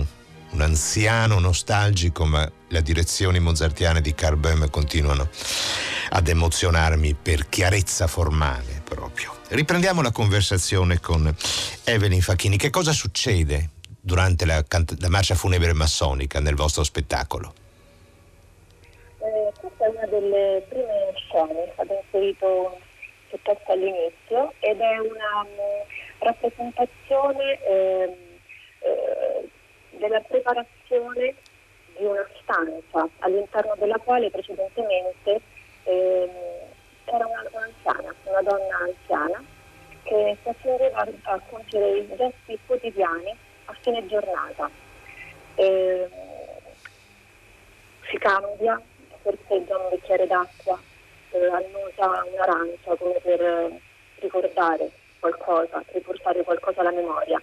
un 0.49 0.61
anziano 0.61 1.37
nostalgico, 1.37 2.25
ma 2.25 2.51
le 2.69 2.81
direzioni 2.81 3.39
mozartiane 3.39 4.01
di 4.01 4.15
Carl 4.15 4.37
Böhm 4.37 4.71
continuano 4.71 5.29
ad 6.09 6.27
emozionarmi 6.27 7.13
per 7.13 7.47
chiarezza 7.47 8.07
formale 8.07 8.81
proprio. 8.83 9.35
Riprendiamo 9.49 10.01
la 10.01 10.11
conversazione 10.11 10.99
con 10.99 11.33
Evelyn 11.83 12.21
Facchini. 12.21 12.57
Che 12.57 12.71
cosa 12.71 12.91
succede 12.91 13.69
durante 14.01 14.45
la, 14.45 14.63
la 14.97 15.09
marcia 15.09 15.35
funebre 15.35 15.73
massonica 15.73 16.39
nel 16.39 16.55
vostro 16.55 16.83
spettacolo? 16.83 17.65
Delle 20.19 20.63
prime 20.67 21.13
scene, 21.15 21.65
è 21.65 21.69
stato 21.73 21.93
inserito 21.93 22.79
piuttosto 23.29 23.71
all'inizio 23.71 24.53
ed 24.59 24.79
è 24.79 24.97
una 24.97 25.41
um, 25.41 25.83
rappresentazione 26.19 27.59
eh, 27.63 28.17
eh, 28.79 29.49
della 29.91 30.21
preparazione 30.21 31.35
di 31.97 32.05
una 32.05 32.27
stanza 32.41 33.07
all'interno 33.19 33.75
della 33.77 33.97
quale 33.97 34.29
precedentemente 34.29 35.41
ehm, 35.83 36.29
era 37.05 37.25
una, 37.25 37.43
un'anziana, 37.51 38.13
una 38.23 38.41
donna 38.41 38.77
anziana 38.85 39.43
che 40.03 40.37
si 40.41 40.49
accingeva 40.49 41.07
a 41.23 41.41
compiere 41.49 41.97
i 41.97 42.15
gesti 42.15 42.57
quotidiani 42.65 43.35
a 43.65 43.75
fine 43.81 44.05
giornata. 44.07 44.69
Eh, 45.55 46.07
si 48.09 48.17
cambia, 48.19 48.81
sorseggia 49.27 49.77
un 49.77 49.89
bicchiere 49.89 50.25
d'acqua, 50.27 50.79
eh, 51.31 51.45
annusa 51.47 52.23
un'arancia 52.31 52.95
come 52.97 53.19
per 53.21 53.41
eh, 53.41 53.79
ricordare 54.19 54.91
qualcosa, 55.19 55.83
riportare 55.91 56.43
qualcosa 56.43 56.79
alla 56.81 56.91
memoria. 56.91 57.41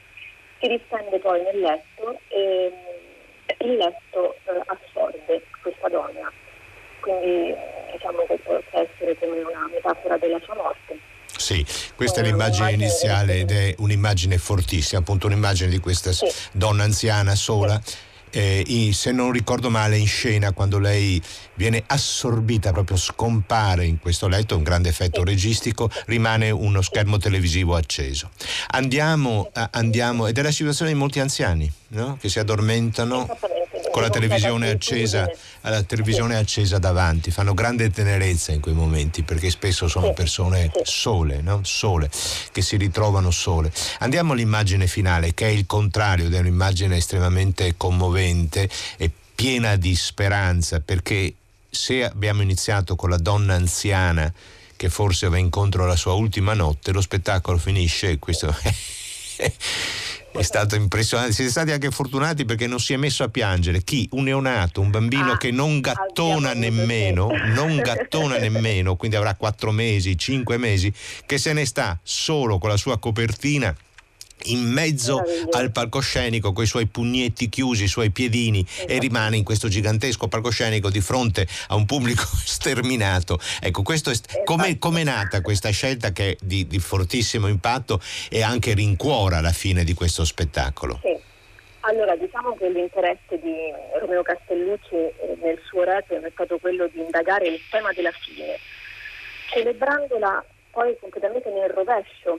Si 0.60 0.68
distende 0.68 1.18
poi 1.18 1.42
nel 1.42 1.60
letto 1.60 2.18
e 2.28 2.72
mm, 2.72 3.66
il 3.68 3.76
letto 3.76 4.34
eh, 4.44 4.62
assorbe 4.66 5.44
questa 5.60 5.88
donna. 5.88 6.32
Quindi 7.00 7.54
diciamo 7.92 8.24
che 8.26 8.38
può 8.38 8.58
essere 8.70 9.18
come 9.18 9.42
una 9.42 9.68
metafora 9.70 10.16
della 10.16 10.40
sua 10.42 10.54
morte. 10.54 10.98
Sì, 11.36 11.66
questa 11.94 12.20
è 12.20 12.24
l'immagine 12.24 12.72
iniziale 12.72 13.40
ed 13.40 13.50
è 13.50 13.74
un'immagine 13.78 14.38
fortissima, 14.38 15.00
appunto 15.00 15.26
un'immagine 15.26 15.68
di 15.68 15.78
questa 15.78 16.12
sì. 16.12 16.26
donna 16.52 16.84
anziana 16.84 17.34
sola. 17.34 17.78
Eh, 18.36 18.90
se 18.92 19.12
non 19.12 19.30
ricordo 19.30 19.70
male, 19.70 19.96
in 19.96 20.08
scena 20.08 20.52
quando 20.52 20.80
lei 20.80 21.22
viene 21.54 21.84
assorbita, 21.86 22.72
proprio 22.72 22.96
scompare 22.96 23.84
in 23.84 24.00
questo 24.00 24.26
letto, 24.26 24.56
un 24.56 24.64
grande 24.64 24.88
effetto 24.88 25.22
registico, 25.22 25.88
rimane 26.06 26.50
uno 26.50 26.82
schermo 26.82 27.18
televisivo 27.18 27.76
acceso. 27.76 28.30
Andiamo, 28.70 29.50
andiamo 29.70 30.26
ed 30.26 30.36
è 30.36 30.42
la 30.42 30.50
situazione 30.50 30.92
di 30.92 30.98
molti 30.98 31.20
anziani 31.20 31.70
no? 31.88 32.16
che 32.20 32.28
si 32.28 32.40
addormentano 32.40 33.28
con 33.94 34.02
la 34.02 34.10
televisione 34.10 34.70
accesa, 34.70 35.30
la 35.60 35.84
televisione 35.84 36.34
accesa 36.34 36.78
davanti, 36.78 37.30
fanno 37.30 37.54
grande 37.54 37.92
tenerezza 37.92 38.50
in 38.50 38.58
quei 38.58 38.74
momenti 38.74 39.22
perché 39.22 39.50
spesso 39.50 39.86
sono 39.86 40.12
persone 40.12 40.72
sole, 40.82 41.40
no? 41.42 41.60
sole, 41.62 42.10
che 42.50 42.60
si 42.60 42.76
ritrovano 42.76 43.30
sole. 43.30 43.70
Andiamo 44.00 44.32
all'immagine 44.32 44.88
finale 44.88 45.32
che 45.32 45.46
è 45.46 45.50
il 45.50 45.66
contrario, 45.66 46.28
è 46.28 46.38
un'immagine 46.40 46.96
estremamente 46.96 47.76
commovente 47.76 48.68
e 48.96 49.12
piena 49.32 49.76
di 49.76 49.94
speranza 49.94 50.80
perché 50.80 51.32
se 51.70 52.02
abbiamo 52.02 52.42
iniziato 52.42 52.96
con 52.96 53.10
la 53.10 53.18
donna 53.18 53.54
anziana 53.54 54.32
che 54.74 54.88
forse 54.88 55.28
va 55.28 55.38
incontro 55.38 55.84
alla 55.84 55.94
sua 55.94 56.14
ultima 56.14 56.52
notte, 56.52 56.90
lo 56.90 57.00
spettacolo 57.00 57.58
finisce, 57.58 58.18
questo 58.18 58.52
è 60.36 60.42
stato 60.42 60.74
impressionante. 60.74 61.32
Siete 61.32 61.50
stati 61.50 61.70
anche 61.70 61.90
fortunati 61.90 62.44
perché 62.44 62.66
non 62.66 62.80
si 62.80 62.92
è 62.92 62.96
messo 62.96 63.22
a 63.22 63.28
piangere. 63.28 63.82
Chi? 63.82 64.08
Un 64.12 64.24
neonato, 64.24 64.80
un 64.80 64.90
bambino 64.90 65.32
ah, 65.32 65.36
che 65.36 65.50
non 65.50 65.80
gattona 65.80 66.52
nemmeno, 66.54 67.30
non 67.54 67.76
gattona 67.82 68.36
nemmeno, 68.36 68.96
quindi 68.96 69.16
avrà 69.16 69.34
quattro 69.34 69.70
mesi, 69.70 70.18
cinque 70.18 70.56
mesi, 70.56 70.92
che 71.24 71.38
se 71.38 71.52
ne 71.52 71.64
sta 71.64 71.98
solo 72.02 72.58
con 72.58 72.68
la 72.68 72.76
sua 72.76 72.98
copertina 72.98 73.74
in 74.44 74.60
mezzo 74.60 75.22
al 75.52 75.70
palcoscenico 75.70 76.52
con 76.52 76.64
i 76.64 76.66
suoi 76.66 76.86
pugnetti 76.86 77.48
chiusi, 77.48 77.84
i 77.84 77.88
suoi 77.88 78.10
piedini 78.10 78.64
esatto. 78.66 78.92
e 78.92 78.98
rimane 78.98 79.36
in 79.36 79.44
questo 79.44 79.68
gigantesco 79.68 80.28
palcoscenico 80.28 80.90
di 80.90 81.00
fronte 81.00 81.46
a 81.68 81.74
un 81.74 81.86
pubblico 81.86 82.24
sterminato. 82.44 83.38
Ecco, 83.60 83.82
questo 83.82 84.10
è, 84.10 84.12
esatto. 84.12 84.42
com'è, 84.44 84.78
com'è 84.78 85.04
nata 85.04 85.40
questa 85.40 85.70
scelta 85.70 86.12
che 86.12 86.30
è 86.30 86.36
di, 86.40 86.66
di, 86.66 86.78
fortissimo 86.78 87.48
impatto 87.48 88.00
e 88.28 88.42
anche 88.42 88.74
rincuora 88.74 89.40
la 89.40 89.52
fine 89.52 89.84
di 89.84 89.94
questo 89.94 90.24
spettacolo? 90.24 91.00
Sì. 91.02 91.32
Allora, 91.86 92.16
diciamo 92.16 92.54
che 92.54 92.70
l'interesse 92.70 93.38
di 93.40 93.70
Romeo 94.00 94.22
Castellucci 94.22 94.94
eh, 94.94 95.36
nel 95.42 95.60
suo 95.66 95.82
requiem 95.82 96.24
è 96.24 96.30
stato 96.32 96.56
quello 96.58 96.88
di 96.88 97.00
indagare 97.00 97.46
il 97.46 97.60
tema 97.70 97.92
della 97.92 98.10
fine, 98.10 98.56
celebrandola 99.50 100.44
poi 100.70 100.96
completamente 100.98 101.50
nel 101.50 101.68
rovescio 101.68 102.38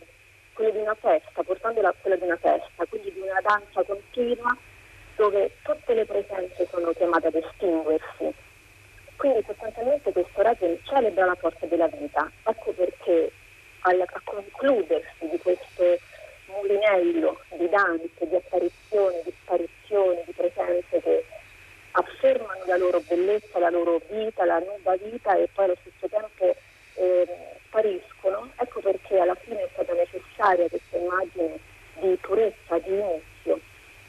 quello 0.56 0.72
di 0.72 0.80
una 0.80 0.96
festa, 0.96 1.44
portandola 1.44 1.90
a 1.90 1.96
quella 2.00 2.16
di 2.16 2.24
una 2.24 2.38
festa, 2.38 2.86
quindi 2.90 3.12
di 3.12 3.20
una 3.20 3.42
danza 3.42 3.84
continua 3.84 4.58
dove 5.18 5.52
tutte 5.62 5.94
le 5.94 6.06
presenze 6.06 6.68
sono 6.72 6.92
chiamate 6.94 7.28
ad 7.28 7.36
estinguersi. 7.36 8.34
Quindi 9.18 9.44
sostanzialmente 9.46 10.12
questo 10.12 10.42
requiem 10.42 10.78
celebra 10.84 11.26
la 11.26 11.36
forza 11.36 11.66
della 11.66 11.88
vita. 11.88 12.30
Ecco 12.44 12.72
perché 12.72 13.32
al, 13.82 14.02
a 14.02 14.22
concludersi 14.24 15.28
di 15.30 15.38
questo 15.40 15.98
mulinello 16.48 17.40
di 17.58 17.70
danze, 17.70 18.28
di 18.28 18.36
apparizioni, 18.36 19.22
di 19.24 19.34
sparizioni, 19.42 20.22
di 20.26 20.32
presenze 20.32 21.02
che 21.02 21.26
affermano 21.92 22.64
la 22.66 22.78
loro 22.78 23.02
bellezza, 23.08 23.60
la 23.60 23.70
loro 23.70 24.02
vita, 24.10 24.46
la 24.46 24.60
nuova 24.60 24.96
vita 24.98 25.36
e 25.36 25.50
poi 25.54 25.66
allo 25.66 25.78
stesso 25.82 26.08
tempo 26.08 26.56
eh, 26.96 27.28
spariscono, 27.76 28.52
ecco 28.56 28.80
perché 28.80 29.20
alla 29.20 29.36
fine 29.36 29.60
è 29.60 29.70
stata 29.74 29.92
necessaria 29.92 30.68
questa 30.70 30.96
immagine 30.96 31.60
di 32.00 32.18
purezza, 32.22 32.80
di 32.80 32.96
inizio, 32.96 33.60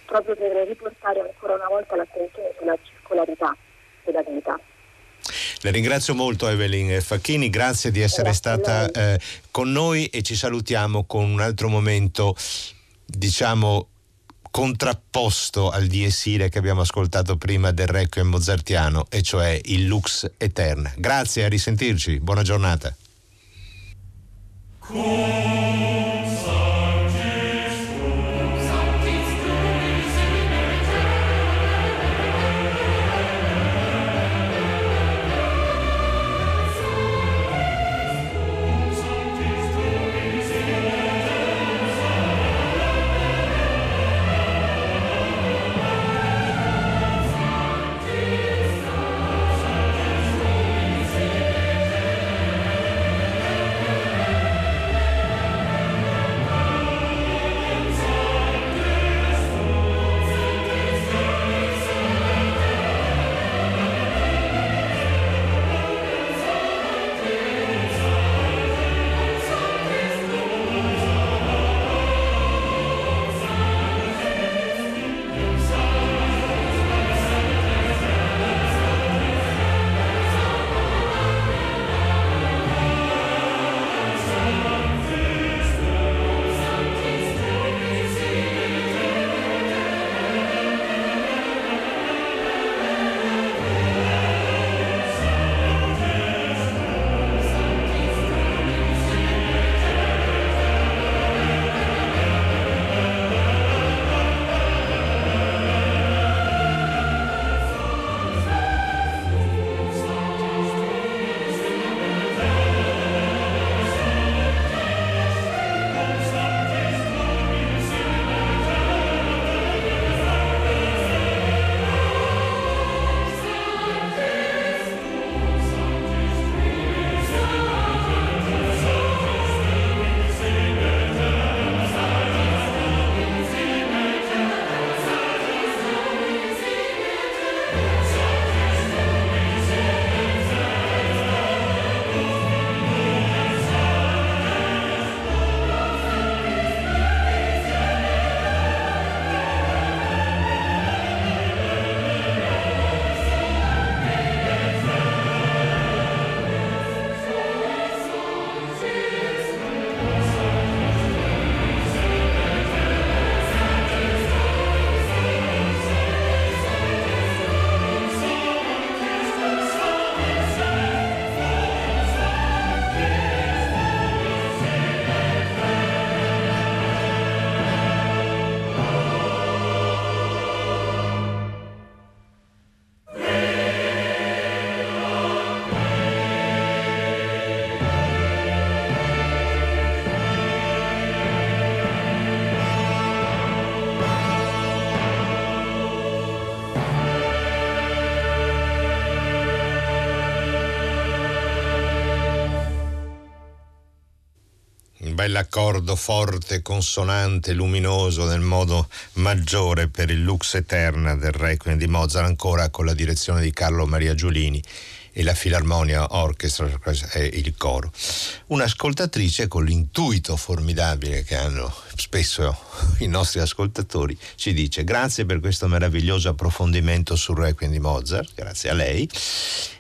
proprio 0.06 0.36
per 0.36 0.68
riportare 0.68 1.20
ancora 1.20 1.54
una 1.54 1.66
volta 1.66 1.96
l'attenzione 1.96 2.54
sulla 2.56 2.78
circolarità 2.84 3.56
della 4.04 4.22
vita. 4.22 4.58
Le 5.62 5.70
ringrazio 5.72 6.14
molto 6.14 6.46
Evelyn 6.46 7.00
Facchini, 7.00 7.50
grazie 7.50 7.90
di 7.90 8.00
essere 8.00 8.30
grazie 8.30 8.54
stata 8.54 8.90
eh, 8.90 9.18
con 9.50 9.72
noi 9.72 10.06
e 10.06 10.22
ci 10.22 10.36
salutiamo 10.36 11.04
con 11.04 11.24
un 11.24 11.40
altro 11.40 11.68
momento, 11.68 12.36
diciamo, 13.04 13.88
contrapposto 14.48 15.70
al 15.70 15.86
dies 15.86 16.24
irae 16.26 16.48
che 16.48 16.58
abbiamo 16.58 16.82
ascoltato 16.82 17.36
prima 17.36 17.72
del 17.72 17.88
Requiem 17.88 18.28
mozartiano, 18.28 19.06
e 19.10 19.22
cioè 19.22 19.58
il 19.64 19.86
Lux 19.86 20.30
Eterna. 20.38 20.92
Grazie, 20.96 21.44
a 21.44 21.48
risentirci, 21.48 22.20
buona 22.20 22.42
giornata. 22.42 22.94
Cum 24.88 26.15
L'accordo 205.36 205.96
forte, 205.96 206.62
consonante, 206.62 207.52
luminoso 207.52 208.24
nel 208.24 208.40
modo 208.40 208.88
maggiore 209.14 209.86
per 209.88 210.08
il 210.08 210.22
Lux 210.22 210.54
Eterna 210.54 211.14
del 211.14 211.32
Requiem 211.32 211.76
di 211.76 211.86
Mozart, 211.86 212.26
ancora 212.26 212.70
con 212.70 212.86
la 212.86 212.94
direzione 212.94 213.42
di 213.42 213.52
Carlo 213.52 213.84
Maria 213.84 214.14
Giulini 214.14 214.62
e 215.12 215.22
la 215.22 215.34
Filarmonia 215.34 216.14
Orchestra 216.16 216.70
e 217.12 217.24
il 217.34 217.54
coro. 217.58 217.92
Un'ascoltatrice 218.46 219.46
con 219.46 219.64
l'intuito 219.64 220.36
formidabile 220.36 221.22
che 221.22 221.36
hanno 221.36 221.74
spesso 221.96 222.56
i 223.00 223.06
nostri 223.06 223.40
ascoltatori 223.40 224.16
ci 224.36 224.52
dice 224.52 224.84
grazie 224.84 225.24
per 225.24 225.40
questo 225.40 225.66
meraviglioso 225.66 226.28
approfondimento 226.28 227.16
sul 227.16 227.38
Requiem 227.38 227.72
di 227.72 227.80
Mozart, 227.80 228.32
grazie 228.34 228.70
a 228.70 228.74
lei 228.74 229.08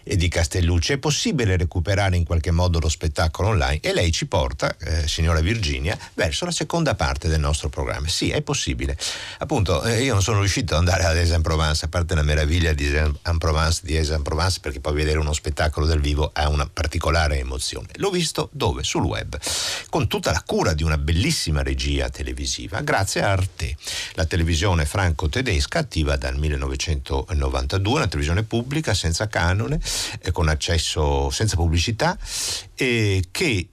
e 0.08 0.16
di 0.16 0.28
Castellucci. 0.28 0.92
È 0.92 0.98
possibile 0.98 1.56
recuperare 1.56 2.16
in 2.16 2.24
qualche 2.24 2.52
modo 2.52 2.78
lo 2.78 2.88
spettacolo 2.88 3.48
online 3.48 3.80
e 3.80 3.92
lei 3.92 4.12
ci 4.12 4.26
porta, 4.26 4.76
eh, 4.78 5.08
signora 5.08 5.40
Virginia, 5.40 5.98
verso 6.14 6.44
la 6.44 6.52
seconda 6.52 6.94
parte 6.94 7.28
del 7.28 7.40
nostro 7.40 7.68
programma. 7.68 8.06
Sì, 8.06 8.30
è 8.30 8.40
possibile. 8.40 8.96
Appunto, 9.38 9.82
eh, 9.82 10.02
io 10.02 10.12
non 10.12 10.22
sono 10.22 10.38
riuscito 10.38 10.74
ad 10.74 10.80
andare 10.80 11.04
ad 11.04 11.16
Aix-en-Provence, 11.16 11.84
a 11.84 11.88
parte 11.88 12.14
la 12.14 12.22
meraviglia 12.22 12.72
di 12.72 12.86
Aix-en-Provence, 12.86 13.80
di 13.82 13.96
Aix-en-Provence 13.96 14.60
perché 14.60 14.80
poi 14.80 14.94
vedere 14.94 15.18
uno 15.18 15.32
spettacolo 15.32 15.86
dal 15.86 16.00
vivo 16.00 16.30
ha 16.32 16.48
una 16.48 16.68
particolare 16.72 17.38
emozione. 17.38 17.88
L'ho 17.96 18.10
visto 18.10 18.48
dove? 18.52 18.84
Sul 18.84 19.04
web, 19.04 19.36
con 19.90 20.06
tutta 20.06 20.30
la 20.30 20.42
cura 20.46 20.72
di 20.72 20.84
una 20.84 20.98
bellissima 20.98 21.62
regia 21.62 22.05
televisiva, 22.08 22.80
grazie 22.80 23.22
a 23.22 23.30
Arte, 23.30 23.76
la 24.14 24.24
televisione 24.24 24.84
franco-tedesca 24.84 25.78
attiva 25.78 26.16
dal 26.16 26.36
1992, 26.36 27.94
una 27.94 28.06
televisione 28.06 28.42
pubblica 28.42 28.94
senza 28.94 29.28
canone, 29.28 29.80
e 30.20 30.32
con 30.32 30.48
accesso 30.48 31.30
senza 31.30 31.56
pubblicità, 31.56 32.18
e 32.74 33.24
che 33.30 33.68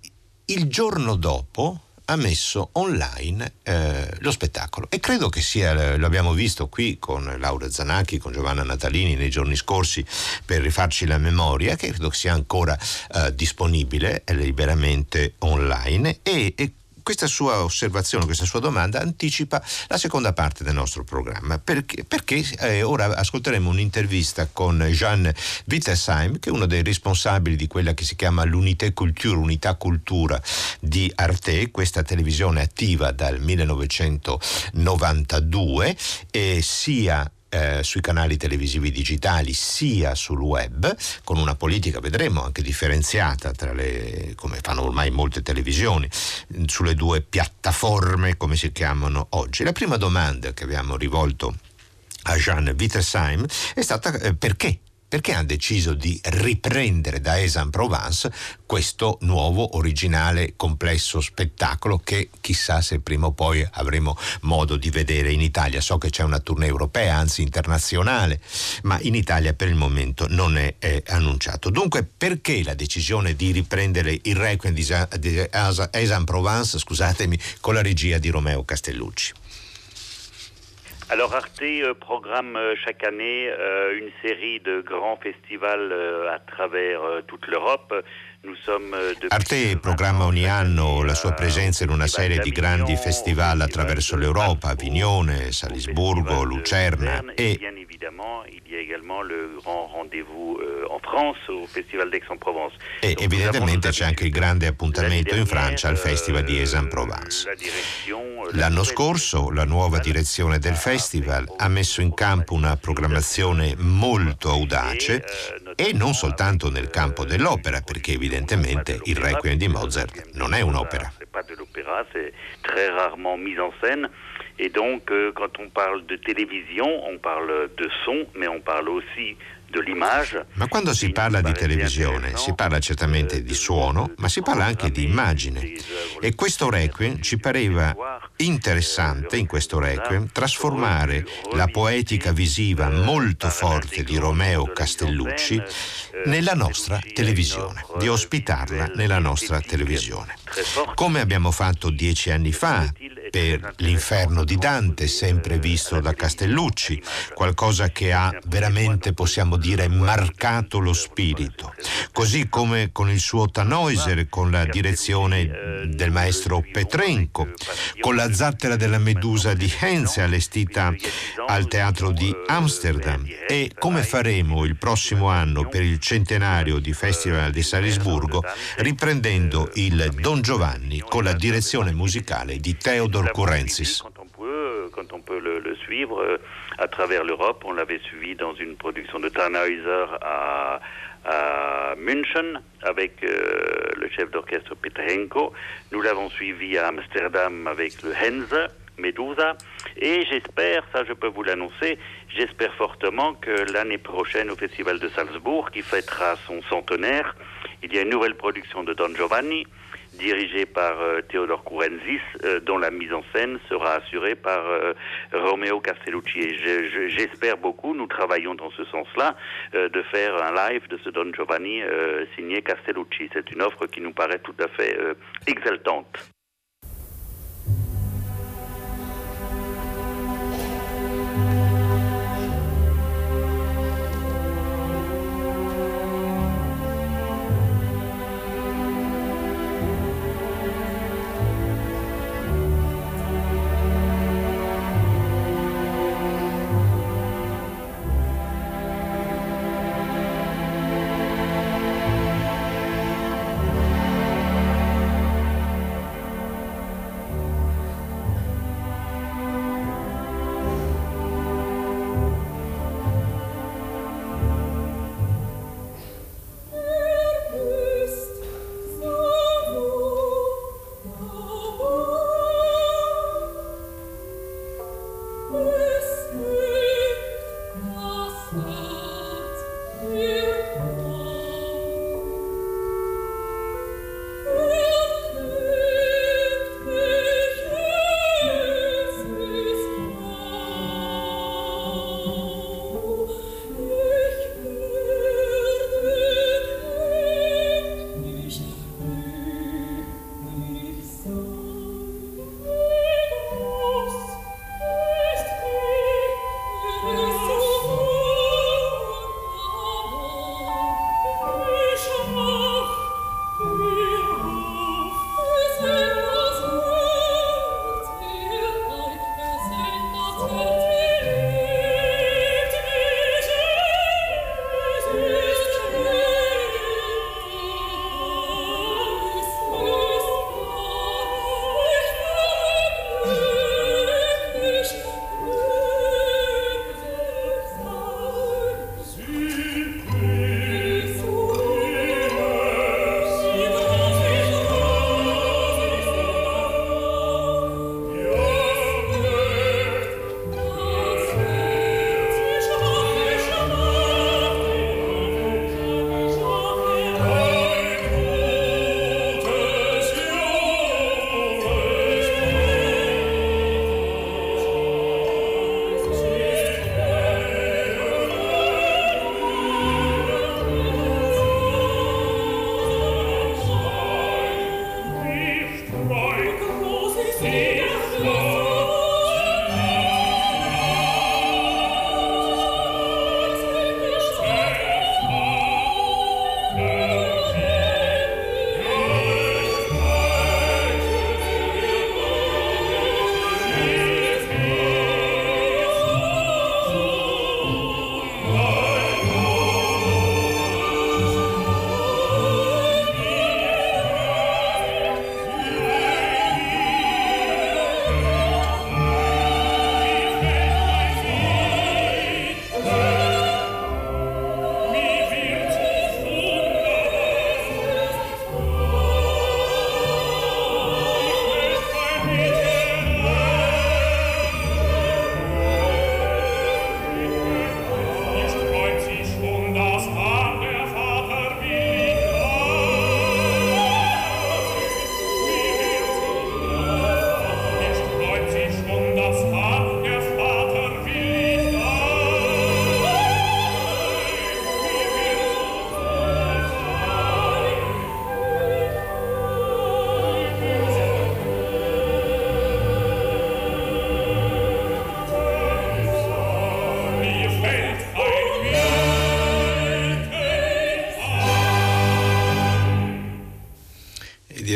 il 0.46 0.68
giorno 0.68 1.16
dopo 1.16 1.80
ha 2.06 2.16
messo 2.16 2.70
online 2.74 3.54
eh, 3.64 4.18
lo 4.20 4.32
spettacolo. 4.32 4.88
E 4.90 5.00
credo 5.00 5.30
che 5.30 5.42
sia, 5.42 5.96
lo 5.96 6.06
abbiamo 6.06 6.34
visto 6.34 6.68
qui 6.68 6.98
con 7.00 7.36
Laura 7.40 7.70
Zanacchi, 7.70 8.18
con 8.18 8.34
Giovanna 8.34 8.64
Natalini 8.64 9.16
nei 9.16 9.30
giorni 9.30 9.56
scorsi 9.56 10.06
per 10.46 10.62
rifarci 10.62 11.06
la 11.06 11.18
memoria, 11.18 11.76
che 11.76 11.90
credo 11.90 12.12
sia 12.12 12.34
ancora 12.34 12.78
eh, 13.14 13.34
disponibile 13.34 14.24
liberamente 14.28 15.36
online. 15.40 16.20
E, 16.24 16.54
e 16.58 16.72
questa 17.04 17.28
sua 17.28 17.64
osservazione, 17.64 18.26
questa 18.26 18.46
sua 18.46 18.60
domanda 18.60 19.00
anticipa 19.00 19.64
la 19.88 19.98
seconda 19.98 20.34
parte 20.34 20.64
del 20.64 20.74
nostro 20.74 21.04
programma, 21.04 21.60
perché, 21.60 22.04
perché 22.04 22.44
eh, 22.60 22.82
ora 22.82 23.16
ascolteremo 23.16 23.70
un'intervista 23.70 24.50
con 24.52 24.80
Jean 24.92 25.32
Wittesheim, 25.66 26.40
che 26.40 26.50
è 26.50 26.52
uno 26.52 26.66
dei 26.66 26.82
responsabili 26.82 27.56
di 27.56 27.68
quella 27.68 27.94
che 27.94 28.06
si 28.06 28.16
chiama 28.16 28.44
l'Unité 28.46 28.94
Culture, 28.94 29.36
Unità 29.36 29.76
Cultura 29.76 30.42
di 30.80 31.12
Arte, 31.14 31.70
questa 31.72 32.02
televisione 32.04 32.62
attiva 32.62 33.12
dal 33.12 33.40
1992, 33.40 35.98
e 36.32 36.62
sia 36.64 37.30
eh, 37.54 37.84
sui 37.84 38.02
canali 38.02 38.36
televisivi 38.36 38.92
digitali 38.92 39.54
sia 39.54 40.16
sul 40.16 40.42
web, 40.42 40.96
con 41.24 41.38
una 41.38 41.54
politica, 41.54 42.00
vedremo, 42.00 42.44
anche 42.44 42.64
differenziata 42.64 43.52
tra 43.52 43.74
le, 43.74 44.34
come 44.36 44.58
fanno 44.62 44.82
ormai 44.82 45.12
molte 45.12 45.44
televisioni, 45.44 46.10
sulle 46.66 46.96
due 46.96 47.22
piattaforme 47.22 48.38
come 48.38 48.56
si 48.56 48.72
chiamano 48.72 49.28
oggi. 49.32 49.64
La 49.64 49.72
prima 49.72 49.98
domanda 49.98 50.52
che 50.54 50.64
abbiamo 50.64 50.98
rivolto 50.98 51.56
a 52.24 52.36
Jean 52.38 52.74
Wittersheim 52.76 53.46
è 53.76 53.82
stata 53.82 54.18
eh, 54.18 54.34
perché 54.34 54.80
perché 55.14 55.34
hanno 55.34 55.46
deciso 55.46 55.94
di 55.94 56.20
riprendere 56.24 57.22
da 57.22 57.34
Aix-en-Provence 57.34 58.32
questo 58.66 59.20
nuovo, 59.22 59.78
originale, 59.78 60.54
complesso 60.56 61.22
spettacolo 61.22 62.00
che 62.00 62.32
chissà 62.42 62.82
se 62.82 63.00
prima 63.00 63.28
o 63.28 63.32
poi 63.32 63.64
avremo 63.74 64.18
modo 64.42 64.76
di 64.76 64.90
vedere 64.90 65.32
in 65.32 65.40
Italia. 65.40 65.82
So 65.82 66.00
che 66.00 66.10
c'è 66.10 66.24
una 66.24 66.40
tournée 66.40 66.68
europea, 66.68 67.16
anzi 67.16 67.44
internazionale, 67.44 68.42
ma 68.82 69.00
in 69.02 69.14
Italia 69.14 69.54
per 69.54 69.68
il 69.68 69.76
momento 69.76 70.26
non 70.28 70.58
è, 70.58 70.78
è 70.80 71.04
annunciato. 71.10 71.70
Dunque 71.70 72.04
perché 72.04 72.64
la 72.64 72.74
decisione 72.74 73.36
di 73.36 73.52
riprendere 73.52 74.18
il 74.20 74.36
Requiem 74.36 74.74
di 74.74 75.48
Aix-en-Provence, 75.92 76.80
scusatemi, 76.80 77.38
con 77.60 77.76
la 77.76 77.84
regia 77.84 78.18
di 78.18 78.30
Romeo 78.30 78.66
Castellucci? 78.66 79.43
Alors 81.10 81.34
Arte 81.36 81.62
euh, 81.62 81.94
programme 81.94 82.56
euh, 82.56 82.76
chaque 82.84 83.04
année 83.04 83.50
euh, 83.50 83.98
une 83.98 84.10
série 84.22 84.60
de 84.62 84.82
grands 84.82 85.18
festivals 85.18 85.92
à 86.32 86.40
travers 86.40 87.02
toute 87.28 87.46
l'Europe. 87.48 87.94
Arte 89.30 89.78
programma 89.78 90.26
ogni 90.26 90.46
anno 90.46 91.02
la 91.04 91.16
sua 91.16 91.32
presenza 91.32 91.86
in 91.86 91.90
una 91.90 92.08
serie 92.08 92.40
di 92.40 92.50
grandi 92.50 92.98
festival 92.98 93.62
attraverso 93.62 94.18
l'Europa, 94.18 94.70
Avignone, 94.70 95.54
Salisburgo, 95.54 96.44
Lucerna 96.44 97.24
e 97.36 97.58
e 103.00 103.16
evidentemente 103.18 103.90
c'è 103.90 104.06
anche 104.06 104.26
il 104.26 104.32
grande 104.32 104.68
appuntamento 104.68 105.36
in 105.36 105.46
Francia 105.46 105.88
al 105.88 105.98
Festival 105.98 106.44
di 106.44 106.58
Aix-en-Provence. 106.58 107.48
L'anno 108.52 108.84
scorso 108.84 109.52
la 109.52 109.64
nuova 109.64 110.00
direzione 110.00 110.60
del 110.60 110.76
festival 110.76 111.46
ha 111.58 111.68
messo 111.70 112.02
in 112.02 112.14
campo 112.14 112.54
una 112.54 112.76
programmazione 112.76 113.76
molto 113.78 114.50
audace 114.50 115.24
e 115.76 115.94
non 115.94 116.14
soltanto 116.14 116.70
nel 116.70 116.90
campo 116.90 117.26
dell'opera, 117.26 117.82
perché 117.82 118.14
evidentemente 118.14 119.00
il 119.04 119.18
Requiem 119.18 119.58
di 119.58 119.68
Mozart 119.68 120.30
non 120.34 120.54
è 120.54 120.62
un'opera. 120.62 121.12
Et 124.60 124.70
donc, 124.70 125.10
euh, 125.12 125.32
quand 125.34 125.58
on 125.60 125.70
parle 125.70 126.06
de 126.06 126.16
télévision, 126.16 126.86
on 127.08 127.18
parle 127.18 127.70
de 127.76 127.90
son, 128.06 128.28
mais 128.36 128.48
on 128.48 128.62
parle 128.62 128.88
aussi 128.90 129.36
Ma 130.54 130.68
quando 130.68 130.94
si 130.94 131.12
parla 131.12 131.42
di 131.42 131.52
televisione 131.52 132.36
si 132.36 132.54
parla 132.54 132.80
certamente 132.80 133.42
di 133.44 133.54
suono, 133.54 134.12
ma 134.18 134.30
si 134.30 134.42
parla 134.42 134.66
anche 134.66 134.92
di 134.92 135.04
immagine. 135.04 135.74
E 136.22 136.36
questo 136.36 136.70
requiem 136.70 137.22
ci 137.22 137.38
pareva 137.38 137.96
interessante, 138.38 139.38
in 139.38 139.48
questo 139.48 139.80
requiem, 139.80 140.28
trasformare 140.32 141.26
la 141.54 141.68
poetica 141.68 142.32
visiva 142.32 142.90
molto 142.90 143.50
forte 143.50 144.04
di 144.04 144.18
Romeo 144.18 144.72
Castellucci 144.72 145.62
nella 146.26 146.54
nostra 146.54 147.00
televisione, 147.14 147.86
di 147.98 148.08
ospitarla 148.08 148.92
nella 148.96 149.20
nostra 149.20 149.60
televisione. 149.60 150.36
Come 150.94 151.20
abbiamo 151.20 151.52
fatto 151.52 151.90
dieci 151.90 152.30
anni 152.32 152.52
fa 152.52 152.92
per 153.34 153.74
l'inferno 153.78 154.44
di 154.44 154.58
Dante, 154.58 155.08
sempre 155.08 155.58
visto 155.58 156.00
da 156.00 156.14
Castellucci, 156.14 157.02
qualcosa 157.34 157.90
che 157.90 158.14
ha 158.14 158.32
veramente, 158.46 159.14
possiamo 159.14 159.58
dire, 159.58 159.88
marcato 159.88 160.78
lo 160.78 160.94
spirito. 160.94 161.74
Così 162.12 162.48
come 162.48 162.92
con 162.92 163.10
il 163.10 163.20
suo 163.20 163.50
Tannhäuser, 163.50 164.30
con 164.30 164.52
la 164.52 164.66
direzione 164.66 165.82
del 165.88 166.12
maestro 166.12 166.64
Petrenko, 166.72 167.48
con 168.02 168.14
la 168.16 168.32
zattera 168.32 168.76
della 168.76 169.00
Medusa 169.00 169.56
di 169.56 169.72
Henze 169.80 170.22
allestita 170.22 170.94
al 171.48 171.68
teatro 171.68 172.12
di 172.12 172.32
Amsterdam 172.46 173.26
e 173.48 173.72
come 173.80 174.04
faremo 174.04 174.64
il 174.64 174.76
prossimo 174.76 175.30
anno 175.30 175.68
per 175.68 175.82
il 175.82 175.98
centenario 175.98 176.78
di 176.78 176.94
Festival 176.94 177.52
di 177.52 177.64
Salisburgo, 177.64 178.44
riprendendo 178.78 179.72
il 179.74 180.14
Don 180.20 180.42
Giovanni 180.42 181.00
con 181.00 181.24
la 181.24 181.34
direzione 181.34 181.94
musicale 181.94 182.60
di 182.60 182.78
Quand 184.02 184.20
on 184.20 184.28
peut, 184.28 184.90
quand 184.94 185.14
on 185.14 185.22
peut 185.22 185.40
le, 185.40 185.60
le 185.60 185.76
suivre 185.76 186.22
euh, 186.22 186.38
à 186.78 186.88
travers 186.88 187.24
l'Europe, 187.24 187.64
on 187.66 187.74
l'avait 187.74 188.00
suivi 188.00 188.36
dans 188.36 188.54
une 188.56 188.76
production 188.76 189.20
de 189.20 189.30
Tannhäuser 189.30 190.06
à, 190.22 190.80
à 191.26 191.96
München 191.98 192.62
avec 192.82 193.24
euh, 193.24 193.90
le 193.98 194.10
chef 194.10 194.30
d'orchestre 194.32 194.76
Peter 194.76 195.04
Henko. 195.10 195.54
Nous 195.92 196.02
l'avons 196.02 196.30
suivi 196.30 196.78
à 196.78 196.88
Amsterdam 196.88 197.68
avec 197.68 198.02
le 198.04 198.12
Henze. 198.12 198.70
Medusa. 198.98 199.58
Et 199.98 200.24
j'espère, 200.26 200.84
ça 200.94 201.04
je 201.04 201.14
peux 201.14 201.28
vous 201.28 201.42
l'annoncer, 201.44 201.98
j'espère 202.30 202.74
fortement 202.76 203.34
que 203.34 203.72
l'année 203.72 203.98
prochaine 203.98 204.52
au 204.52 204.56
Festival 204.56 205.00
de 205.00 205.10
Salzbourg, 205.10 205.72
qui 205.72 205.82
fêtera 205.82 206.36
son 206.46 206.62
centenaire, 206.70 207.36
il 207.82 207.94
y 207.94 207.98
a 207.98 208.04
une 208.04 208.10
nouvelle 208.10 208.36
production 208.36 208.84
de 208.84 208.94
Don 208.94 209.14
Giovanni, 209.16 209.66
dirigé 210.14 210.66
par 210.66 211.02
euh, 211.02 211.22
Théodore 211.22 211.64
euh, 211.72 212.60
dont 212.62 212.78
la 212.78 212.92
mise 212.92 213.14
en 213.14 213.24
scène 213.34 213.60
sera 213.70 213.96
assurée 213.96 214.36
par 214.36 214.66
euh, 214.66 214.94
Romeo 215.34 215.80
Castellucci. 215.80 216.40
Et 216.40 217.10
j'espère 217.10 217.58
beaucoup, 217.58 217.94
nous 217.94 218.08
travaillons 218.08 218.56
dans 218.56 218.72
ce 218.72 218.86
sens-là, 218.86 219.36
de 219.74 220.04
faire 220.12 220.42
un 220.42 220.70
live 220.70 220.88
de 220.88 220.98
ce 221.04 221.10
Don 221.10 221.32
Giovanni 221.34 221.82
signé 222.36 222.62
Castellucci. 222.62 223.30
C'est 223.34 223.52
une 223.52 223.62
offre 223.62 223.86
qui 223.88 224.02
nous 224.02 224.14
paraît 224.14 224.40
tout 224.40 224.56
à 224.60 224.68
fait 224.68 224.98
exaltante. 225.48 226.33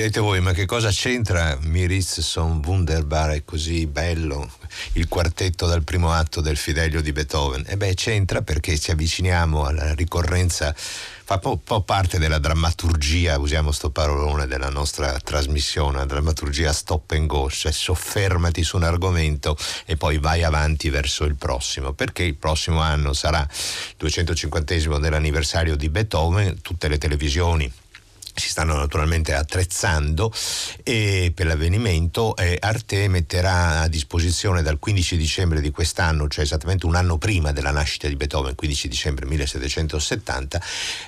Direte 0.08 0.20
voi, 0.22 0.40
ma 0.40 0.54
che 0.54 0.66
cosa 0.66 0.90
c'entra 0.90 1.58
Miritz 1.64 2.22
son 2.22 2.62
wunderbar, 2.64 3.32
è 3.32 3.44
così 3.44 3.88
bello, 3.88 4.50
il 4.94 5.10
quartetto 5.10 5.66
dal 5.66 5.84
primo 5.84 6.14
atto 6.14 6.40
del 6.40 6.56
Fidelio 6.56 7.02
di 7.02 7.12
Beethoven? 7.12 7.66
E 7.68 7.76
beh, 7.76 7.94
c'entra 7.94 8.42
perché 8.42 8.78
ci 8.80 8.92
avviciniamo 8.92 9.66
alla 9.66 9.94
ricorrenza, 9.96 10.74
fa 10.74 11.34
un 11.34 11.40
po', 11.42 11.58
po', 11.58 11.82
parte 11.82 12.20
della 12.20 12.40
drammaturgia, 12.40 13.38
usiamo 13.38 13.74
sto 13.74 13.90
parolone 13.90 14.48
della 14.48 14.70
nostra 14.70 15.20
trasmissione, 15.20 15.98
la 15.98 16.06
drammaturgia 16.06 16.72
stop 16.72 17.12
and 17.12 17.28
go, 17.28 17.50
cioè 17.50 17.74
soffermati 17.74 18.64
su 18.64 18.78
un 18.78 18.84
argomento 18.84 19.58
e 19.86 19.98
poi 19.98 20.20
vai 20.20 20.44
avanti 20.44 20.90
verso 20.90 21.26
il 21.26 21.36
prossimo, 21.36 21.92
perché 21.92 22.24
il 22.24 22.36
prossimo 22.36 22.80
anno 22.80 23.12
sarà 23.12 23.42
il 23.42 23.96
250 23.98 25.00
dell'anniversario 25.00 25.76
di 25.76 25.90
Beethoven, 25.90 26.62
tutte 26.62 26.88
le 26.88 26.98
televisioni 26.98 27.70
si 28.40 28.50
stanno 28.50 28.76
naturalmente 28.76 29.34
attrezzando 29.34 30.32
e 30.84 31.32
per 31.34 31.48
l'avvenimento 31.48 32.36
eh, 32.36 32.58
Arte 32.60 33.08
metterà 33.08 33.82
a 33.82 33.88
disposizione 33.88 34.62
dal 34.62 34.80
15 34.80 35.18
dicembre 35.18 35.62
di 35.62 35.72
quest'anno, 35.72 36.28
cioè 36.28 36.44
esattamente 36.44 36.86
un 36.86 36.96
anno 36.96 37.18
prima 37.18 37.52
della 37.52 37.72
nascita 37.72 38.08
di 38.08 38.16
Beethoven, 38.16 38.56
15 38.56 38.88
dicembre 38.88 39.26
1770, 39.26 40.62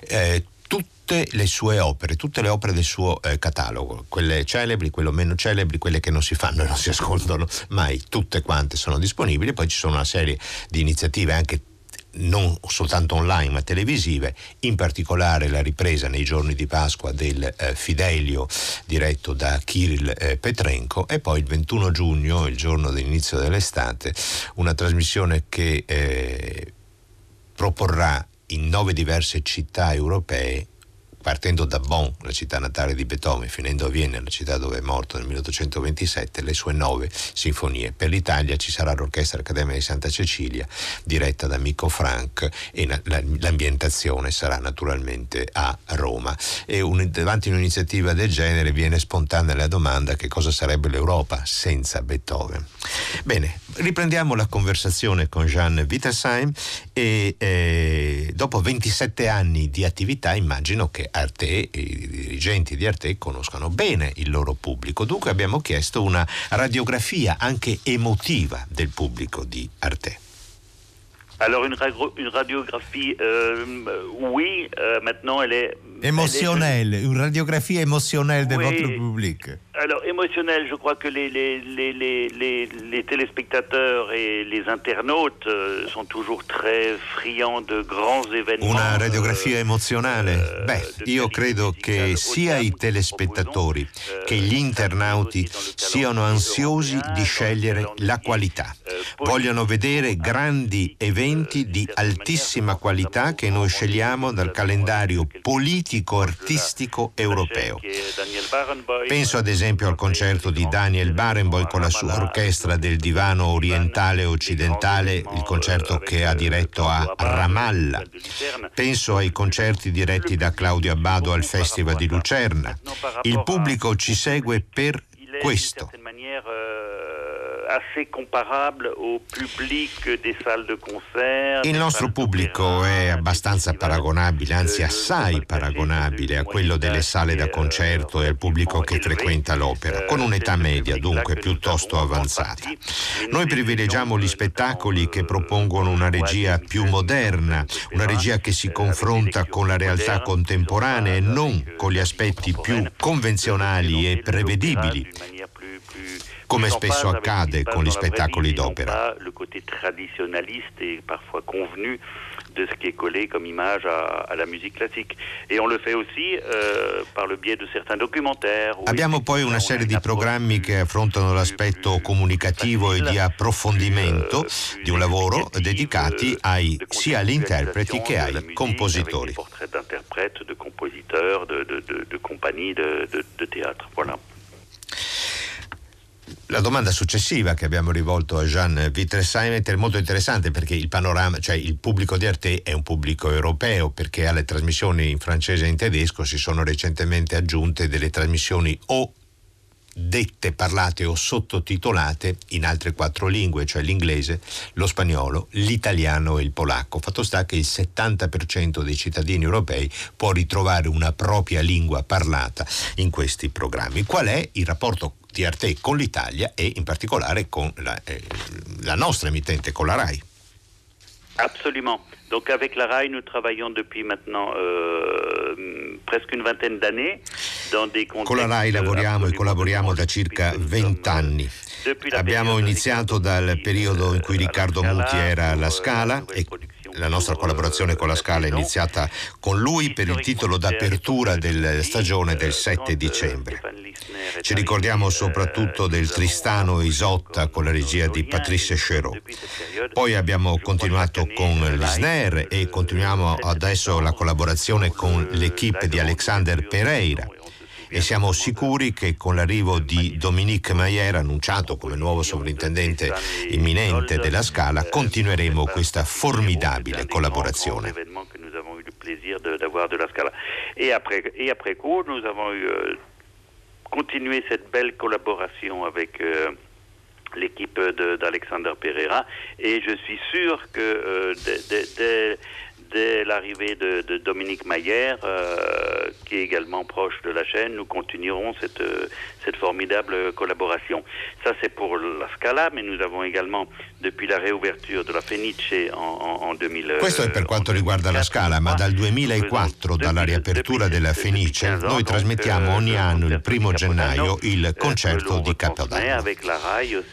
eh, 0.08 0.44
tutte 0.68 1.28
le 1.32 1.48
sue 1.48 1.80
opere, 1.80 2.16
tutte 2.16 2.42
le 2.42 2.50
opere 2.50 2.74
del 2.74 2.84
suo 2.84 3.22
eh, 3.22 3.40
catalogo, 3.40 4.06
quelle 4.08 4.46
celebri, 4.46 4.90
quelle 4.90 5.12
meno 5.12 5.36
celebri, 5.36 5.78
quelle 5.78 6.00
che 6.00 6.12
non 6.12 6.22
si 6.22 6.36
fanno 6.36 6.64
e 6.64 6.68
non 6.68 6.78
si 6.78 6.90
ascoltano 6.90 7.48
mai, 7.70 8.02
tutte 8.10 8.42
quante 8.42 8.78
sono 8.78 9.00
disponibili, 9.00 9.54
poi 9.54 9.68
ci 9.68 9.78
sono 9.78 9.94
una 9.94 10.04
serie 10.04 10.38
di 10.70 10.82
iniziative 10.82 11.34
anche 11.34 11.62
non 12.12 12.58
soltanto 12.68 13.16
online 13.16 13.52
ma 13.52 13.62
televisive, 13.62 14.36
in 14.62 14.76
particolare 14.76 15.48
la 15.48 15.62
ripresa 15.62 16.08
nei 16.08 16.24
giorni 16.24 16.56
di 16.56 16.68
Pasqua 16.68 17.12
del 17.12 17.44
eh, 17.44 17.76
Fidelio 17.76 18.48
diretto 18.86 19.34
da 19.34 19.60
Kirill 19.64 20.14
eh, 20.18 20.38
Petrenko 20.38 21.08
e 21.08 21.20
poi 21.20 21.40
il 21.40 21.46
21 21.46 21.92
giugno, 21.92 22.48
il 22.48 22.58
giorno 22.58 22.90
dell'inizio 22.90 23.38
dell'estate, 23.40 24.14
una 24.56 24.74
trasmissione 24.74 25.46
che 25.50 25.84
eh, 25.86 26.74
proporrà 27.56 28.26
in 28.48 28.70
nove 28.70 28.94
diverse 28.94 29.42
città 29.44 29.94
europee 29.94 30.68
partendo 31.22 31.66
da 31.66 31.80
Bonn, 31.80 32.08
la 32.22 32.32
città 32.32 32.60
natale 32.60 32.96
di 32.96 33.06
Beethoven, 33.06 33.50
finendo 33.50 33.86
a 33.86 33.90
Vienna, 33.90 34.22
la 34.22 34.30
città 34.30 34.58
dove 34.58 34.78
è 34.78 34.82
morto 34.82 35.18
nel 35.18 35.26
1827, 35.28 36.42
le 36.42 36.54
sue 36.54 36.74
nove 36.74 37.10
sinfonie. 37.12 37.92
Per 37.92 38.10
l'Italia 38.10 38.56
ci 38.56 38.72
sarà 38.72 38.94
l'Orchestra 38.94 39.40
Accademia 39.40 39.76
di 39.76 39.82
Santa 39.82 40.10
Cecilia, 40.10 40.68
diretta 41.04 41.48
da 41.48 41.58
Mico 41.58 41.90
Frank, 41.90 42.50
e 42.72 42.88
l'ambientazione 43.04 44.32
sarà 44.32 44.58
naturalmente 44.58 45.48
a 45.52 45.78
Roma. 45.96 46.36
E 46.66 46.82
un, 46.82 47.08
davanti 47.12 47.50
a 47.50 47.54
un'iniziativa 47.54 48.14
del 48.14 48.30
genere 48.30 48.72
viene 48.72 49.00
spontanea 49.00 49.56
la 49.56 49.68
domanda 49.68 50.16
che 50.16 50.28
cosa 50.28 50.52
sarebbe 50.52 50.90
l'Europa 50.90 51.42
senza 51.46 52.02
Beethoven. 52.02 52.66
Bene, 53.24 53.60
riprendiamo 53.76 54.36
la 54.36 54.48
conversazione 54.48 55.28
con 55.28 55.46
Jeanne 55.46 55.86
Wittersheim 55.90 56.52
e 56.94 57.36
eh, 57.38 58.32
dopo 58.34 58.62
27 58.62 59.28
anni 59.28 59.70
di 59.70 59.84
attività 59.84 60.34
immagino 60.34 60.90
che 60.90 61.09
Arte, 61.12 61.70
i 61.72 62.08
dirigenti 62.08 62.76
di 62.76 62.86
Arte 62.86 63.18
conoscano 63.18 63.70
bene 63.70 64.12
il 64.16 64.30
loro 64.30 64.54
pubblico. 64.54 65.06
Dunque 65.06 65.30
abbiamo 65.30 65.60
chiesto 65.60 66.04
una 66.04 66.28
radiografia 66.50 67.38
anche 67.40 67.80
emotiva 67.84 68.66
del 68.70 68.90
pubblico 68.90 69.44
di 69.44 69.70
Arte. 69.80 70.29
Alors 71.42 71.64
une, 71.66 71.76
une 72.18 72.28
radiographie, 72.28 73.16
euh, 73.22 73.66
oui, 74.20 74.68
euh, 74.78 75.00
maintenant 75.02 75.42
elle 75.42 75.54
est... 75.54 75.78
Émotionnelle, 76.02 76.94
une 76.94 77.18
radiographie 77.20 77.78
émotionnelle 77.78 78.48
de 78.48 78.56
Oui. 78.56 78.64
votre 78.64 78.88
public. 78.88 79.42
Alors 79.74 80.02
émotionnelle, 80.06 80.66
je 80.70 80.76
crois 80.76 80.96
que 80.96 81.08
les, 81.10 81.30
les, 81.30 81.60
les, 81.60 81.94
les, 81.94 83.04
téléspectateurs 83.04 84.12
et 84.14 84.44
les 84.46 84.64
internautes 84.68 85.46
euh, 85.48 85.88
sont 85.90 86.06
toujours 86.06 86.46
très 86.46 86.96
friands 87.16 87.62
de 87.62 87.82
grands 87.82 88.24
événements. 88.34 88.72
Una 88.72 88.98
radiografia 88.98 89.58
euh, 89.58 89.62
emozionale? 89.62 90.32
eh, 90.32 90.64
Beh, 90.66 90.84
io 91.06 91.28
credo 91.28 91.74
che 91.78 92.16
sia 92.16 92.58
i 92.60 92.72
telespettatori 92.72 93.84
proposons, 93.86 94.26
che 94.26 94.36
eh, 94.36 94.40
gli 94.40 94.56
internauti 94.56 95.50
siano 95.76 96.24
ansiosi 96.24 96.98
di 97.14 97.24
scegliere 97.24 97.92
la 97.98 98.20
qualità. 98.20 98.74
Vogliono 99.18 99.66
vedere 99.66 100.16
grandi 100.16 100.96
eventi 100.98 101.70
di 101.70 101.88
altissima 101.94 102.76
qualità 102.76 103.36
che 103.36 103.50
noi 103.50 103.68
scegliamo 103.68 104.32
dal 104.32 104.52
calendario 104.52 105.28
politico-artistico 105.42 107.12
europeo. 107.16 107.80
Penso 109.08 109.38
ad 109.38 109.48
esempio 109.48 109.88
al 109.88 109.96
concerto 109.96 110.50
di 110.50 110.68
Daniel 110.70 111.14
Barenboim 111.14 111.68
con 111.68 111.82
la 111.82 111.90
sua 111.90 112.16
orchestra 112.16 112.78
del 112.78 112.98
divano 112.98 113.48
orientale 113.48 114.26
occidentale, 114.26 115.16
il 115.16 115.44
concerto 115.44 115.98
che 116.00 116.26
ha 116.26 116.34
diretto 116.34 116.88
a 116.88 117.14
Ramallah. 117.18 118.04
Penso 118.74 119.18
ai 119.18 119.32
concerti 119.32 119.92
diretti 119.92 120.36
da 120.36 120.52
Claudio 120.52 120.92
Abbado 120.92 121.34
al 121.34 121.44
Festival 121.44 121.96
di 121.96 122.08
Lucerna. 122.08 122.78
Il 123.24 123.42
pubblico 123.44 123.96
ci 123.96 124.14
segue 124.14 124.62
per 124.62 125.04
questo. 125.42 125.90
Assez 127.70 128.08
comparable 128.10 128.92
au 128.98 129.22
public 129.32 130.10
des 130.24 130.36
salles 130.44 130.66
de 130.66 130.76
concert. 130.76 131.64
Il 131.66 131.78
nostro 131.78 132.12
pubblico 132.12 132.84
è 132.84 133.10
abbastanza 133.10 133.74
paragonabile, 133.74 134.54
anzi 134.54 134.82
Euh, 134.82 134.86
assai 134.86 135.36
le 135.36 135.46
paragonabile 135.46 136.38
a 136.38 136.44
quello 136.44 136.78
delle 136.78 137.02
sale 137.02 137.36
da 137.36 137.46
d'âge, 137.46 137.52
concerto 137.52 138.22
e 138.24 138.28
al 138.28 138.38
pubblico 138.38 138.80
che 138.82 139.00
frequenta 139.00 139.56
l'opera, 139.56 140.00
Euh, 140.00 140.06
con 140.06 140.20
un'età 140.20 140.56
media 140.56 140.98
dunque 140.98 141.36
piuttosto 141.36 142.00
avanzata. 142.00 142.70
Noi 143.30 143.46
privilegiamo 143.46 144.18
gli 144.18 144.28
spettacoli 144.28 145.08
che 145.08 145.24
propongono 145.24 145.92
una 145.92 146.10
regia 146.10 146.58
più 146.58 146.86
moderna, 146.86 147.66
una 147.92 148.06
regia 148.06 148.40
che 148.40 148.52
si 148.52 148.72
confronta 148.72 149.46
con 149.46 149.68
la 149.68 149.78
realtà 149.78 150.22
contemporanea 150.22 151.14
e 151.16 151.20
non 151.20 151.74
con 151.78 151.92
gli 151.92 152.00
aspetti 152.00 152.56
più 152.60 152.84
convenzionali 152.98 154.12
e 154.12 154.18
prevedibili. 154.18 155.08
Come 156.50 156.70
spesso 156.70 157.08
accade 157.10 157.62
con 157.64 157.84
gli 157.84 157.92
spettacoli 157.92 158.54
d'opera. 158.54 159.16
de 162.54 162.66
ce 162.70 162.76
qui 162.78 162.88
est 162.88 162.96
collé 162.96 163.28
comme 163.28 163.46
image 163.46 163.86
à, 163.86 164.26
à 164.28 164.36
la 164.36 164.46
musique 164.46 164.74
classique. 164.76 165.16
Et 165.50 165.60
on 165.60 165.68
le 165.68 165.78
fait 165.78 165.94
aussi 165.94 166.38
euh, 166.38 167.04
par 167.14 167.28
le 167.28 167.36
biais 167.36 167.56
de 167.56 167.68
certains 167.72 167.96
documentaires. 167.96 168.76
Abbiamo 168.86 169.22
poi 169.22 169.44
una 169.44 169.60
serie 169.60 169.86
di 169.86 169.98
programmi 170.00 170.60
che 170.60 170.80
affrontano 170.80 171.34
l'aspetto 171.34 172.00
comunicativo 172.02 172.94
e 172.94 173.02
di 173.02 173.18
approfondimento 173.20 174.44
euh, 174.44 174.84
di 174.84 174.90
un 174.90 175.00
lavoro 175.00 175.50
dedicati 175.54 176.32
de- 176.32 176.38
ai, 176.42 176.78
sia 176.90 177.20
agli 177.20 177.32
interpreti 177.32 178.02
che 178.02 178.18
ai 178.18 178.54
compositori. 178.54 179.34
D'interprètes, 179.72 180.44
de 180.46 180.56
compositeurs, 180.56 181.46
de, 181.46 181.64
de, 181.64 181.82
de, 181.86 182.06
de 182.10 182.18
compagnies 182.18 182.74
de, 182.74 183.08
de, 183.12 183.24
de 183.38 183.46
théâtre. 183.46 183.88
Voilà. 183.94 184.18
La 186.52 186.62
domanda 186.62 186.90
successiva 186.90 187.54
che 187.54 187.66
abbiamo 187.66 187.92
rivolto 187.92 188.40
a 188.40 188.44
Jean 188.44 188.90
Vitresaimet 188.92 189.70
è 189.70 189.76
molto 189.76 190.00
interessante 190.00 190.50
perché 190.50 190.74
il 190.74 190.88
panorama, 190.88 191.38
cioè 191.38 191.56
il 191.56 191.76
pubblico 191.78 192.18
di 192.18 192.26
Arte 192.26 192.64
è 192.64 192.74
un 192.74 192.82
pubblico 192.82 193.32
europeo 193.32 193.92
perché 193.92 194.26
alle 194.26 194.46
trasmissioni 194.46 195.12
in 195.12 195.20
francese 195.20 195.66
e 195.66 195.68
in 195.68 195.76
tedesco 195.76 196.24
si 196.24 196.40
sono 196.40 196.64
recentemente 196.64 197.36
aggiunte 197.36 197.88
delle 197.88 198.10
trasmissioni 198.10 198.78
o 198.88 199.14
dette, 199.94 200.54
parlate 200.54 201.06
o 201.06 201.14
sottotitolate 201.14 202.38
in 202.50 202.66
altre 202.66 202.94
quattro 202.94 203.28
lingue, 203.28 203.68
cioè 203.68 203.84
l'inglese, 203.84 204.42
lo 204.74 204.88
spagnolo, 204.88 205.50
l'italiano 205.52 206.40
e 206.40 206.44
il 206.44 206.52
polacco. 206.52 206.98
Fatto 206.98 207.22
sta 207.22 207.46
che 207.46 207.58
il 207.58 207.68
70% 207.68 208.82
dei 208.82 208.96
cittadini 208.96 209.44
europei 209.44 209.88
può 210.16 210.32
ritrovare 210.32 210.88
una 210.88 211.14
propria 211.14 211.62
lingua 211.62 212.02
parlata 212.02 212.66
in 212.96 213.12
questi 213.12 213.50
programmi. 213.50 214.04
Qual 214.04 214.26
è 214.26 214.50
il 214.54 214.66
rapporto 214.66 215.14
Arte 215.46 215.78
con 215.80 215.98
l'Italia 215.98 216.52
e 216.56 216.74
in 216.76 216.84
particolare 216.84 217.48
con 217.50 217.72
la, 217.78 218.00
eh, 218.04 218.22
la 218.82 218.96
nostra 218.96 219.30
emittente, 219.30 219.72
con 219.72 219.86
la 219.86 219.96
RAI? 219.96 220.22
Absolument. 221.36 222.02
Donc 222.30 222.50
avec 222.50 222.76
la 222.76 222.86
RAI, 222.86 223.10
nous 223.10 223.22
travaillons 223.22 223.70
depuis 223.70 224.04
maintenant 224.04 224.54
euh, 224.56 225.98
presque 226.06 226.34
une 226.34 226.44
vingtaine 226.44 226.80
d'années 226.80 227.22
dans 227.72 227.88
des 227.88 228.06
Con 228.06 228.36
la 228.36 228.46
RAI 228.46 228.72
lavoriamo 228.72 229.28
e 229.28 229.34
collaboriamo 229.34 229.94
da 229.94 230.06
circa 230.06 230.52
puisque 230.52 230.60
nous 230.60 230.70
20 230.70 231.04
sommes, 231.04 231.18
anni. 231.18 231.50
la 232.12 232.18
Abbiamo 232.20 232.58
iniziato 232.58 233.20
dal 233.20 233.60
periodo 233.62 234.14
in 234.14 234.22
cui 234.22 234.36
eh, 234.36 234.40
Riccardo 234.40 234.84
Muti 234.84 235.16
era 235.16 235.52
alla 235.52 235.70
Scala 235.70 236.24
euh, 236.28 236.38
e 236.38 236.46
la 236.94 237.08
nostra 237.08 237.36
collaborazione 237.36 237.96
con 237.96 238.08
la 238.08 238.16
Scala 238.16 238.46
è 238.46 238.50
iniziata 238.50 239.10
con 239.40 239.60
lui 239.60 239.94
per 239.94 240.08
il 240.08 240.20
titolo 240.20 240.58
d'apertura 240.58 241.36
della 241.36 241.82
stagione 241.84 242.36
del 242.36 242.54
7 242.54 242.96
dicembre. 242.96 243.62
Ci 244.42 244.54
ricordiamo 244.54 245.10
soprattutto 245.10 245.88
del 245.88 246.10
Tristano 246.10 246.82
Isotta 246.82 247.48
con 247.48 247.64
la 247.64 247.72
regia 247.72 248.08
di 248.08 248.24
Patrice 248.24 248.76
Chéreau. 248.76 249.20
Poi 249.94 250.16
abbiamo 250.16 250.60
continuato 250.60 251.28
con 251.36 251.60
l'Isner 251.78 252.48
e 252.50 252.70
continuiamo 252.70 253.36
adesso 253.36 254.00
la 254.00 254.14
collaborazione 254.14 254.92
con 254.92 255.28
l'equipe 255.32 255.88
di 255.88 256.00
Alexander 256.00 256.68
Pereira 256.68 257.28
e 257.92 258.02
siamo 258.02 258.32
sicuri 258.32 258.94
che 258.94 259.18
con 259.18 259.36
l'arrivo 259.36 259.80
di 259.80 260.16
Dominique 260.18 260.74
Mayer, 260.76 261.16
annunciato 261.16 261.76
come 261.78 261.96
nuovo 261.96 262.22
sovrintendente 262.22 263.14
imminente 263.50 264.18
della 264.20 264.44
Scala, 264.44 264.86
continueremo 264.88 265.66
questa 265.66 266.04
formidabile 266.04 267.06
collaborazione. 267.08 267.94
Et 270.76 270.92
après, 270.94 271.24
et 271.36 271.50
après 271.50 271.76
coup, 271.76 272.04
euh, 272.08 272.98
cette 274.48 274.70
belle 274.72 274.96
collaboration 274.96 275.84
avec 275.84 276.22
euh, 276.22 276.52
l'équipe 277.36 277.80
de- 277.80 278.16
d'Alexander 278.18 278.74
Pereira. 278.80 279.26
Et 279.58 279.82
je 279.82 279.96
suis 280.06 280.20
sûr 280.32 280.60
que 280.72 280.80
euh, 280.80 281.34
dès- 281.44 281.62
dès- 281.68 281.88
dès- 281.98 282.38
dès 282.92 283.24
l'arrivée 283.24 283.76
de, 283.76 284.18
Dominique 284.18 284.66
Mayer, 284.66 285.16
euh, 285.24 286.08
qui 286.26 286.36
est 286.38 286.44
également 286.44 286.84
proche 286.84 287.22
de 287.24 287.32
la 287.32 287.44
chaîne, 287.44 287.76
nous 287.76 287.86
continuerons 287.86 288.54
cette, 288.60 288.82
euh, 288.82 289.08
cette 289.50 289.60
formidable 289.60 290.34
collaboration. 290.34 291.04
Ça, 291.44 291.52
c'est 291.62 291.74
pour 291.74 291.98
la 291.98 292.28
Scala, 292.36 292.70
mais 292.74 292.84
nous 292.84 293.02
avons 293.02 293.24
également, 293.24 293.68
depuis 294.02 294.28
la 294.28 294.38
réouverture 294.38 295.04
de 295.04 295.12
la 295.12 295.22
Fenice 295.22 295.74
en, 295.94 295.98
en, 295.98 296.50
en 296.50 296.54
2000. 296.54 296.98
Questo 297.00 297.24
è 297.24 297.32
per 297.32 297.46
quanto 297.46 297.72
riguarda 297.72 298.12
la 298.12 298.24
Scala, 298.24 298.60
ma 298.60 298.74
dal 298.74 298.92
2004, 298.92 299.96
dalla 299.96 300.24
riapertura 300.24 300.88
della 300.88 301.14
Fenice, 301.14 301.78
noi 301.82 302.04
trasmettiamo 302.04 302.74
ogni 302.74 302.96
anno 302.96 303.26
il 303.28 303.42
primo 303.42 303.72
gennaio 303.74 304.38
il 304.42 304.74
concerto 304.78 305.40
di 305.40 305.56
Capodanno. 305.56 306.24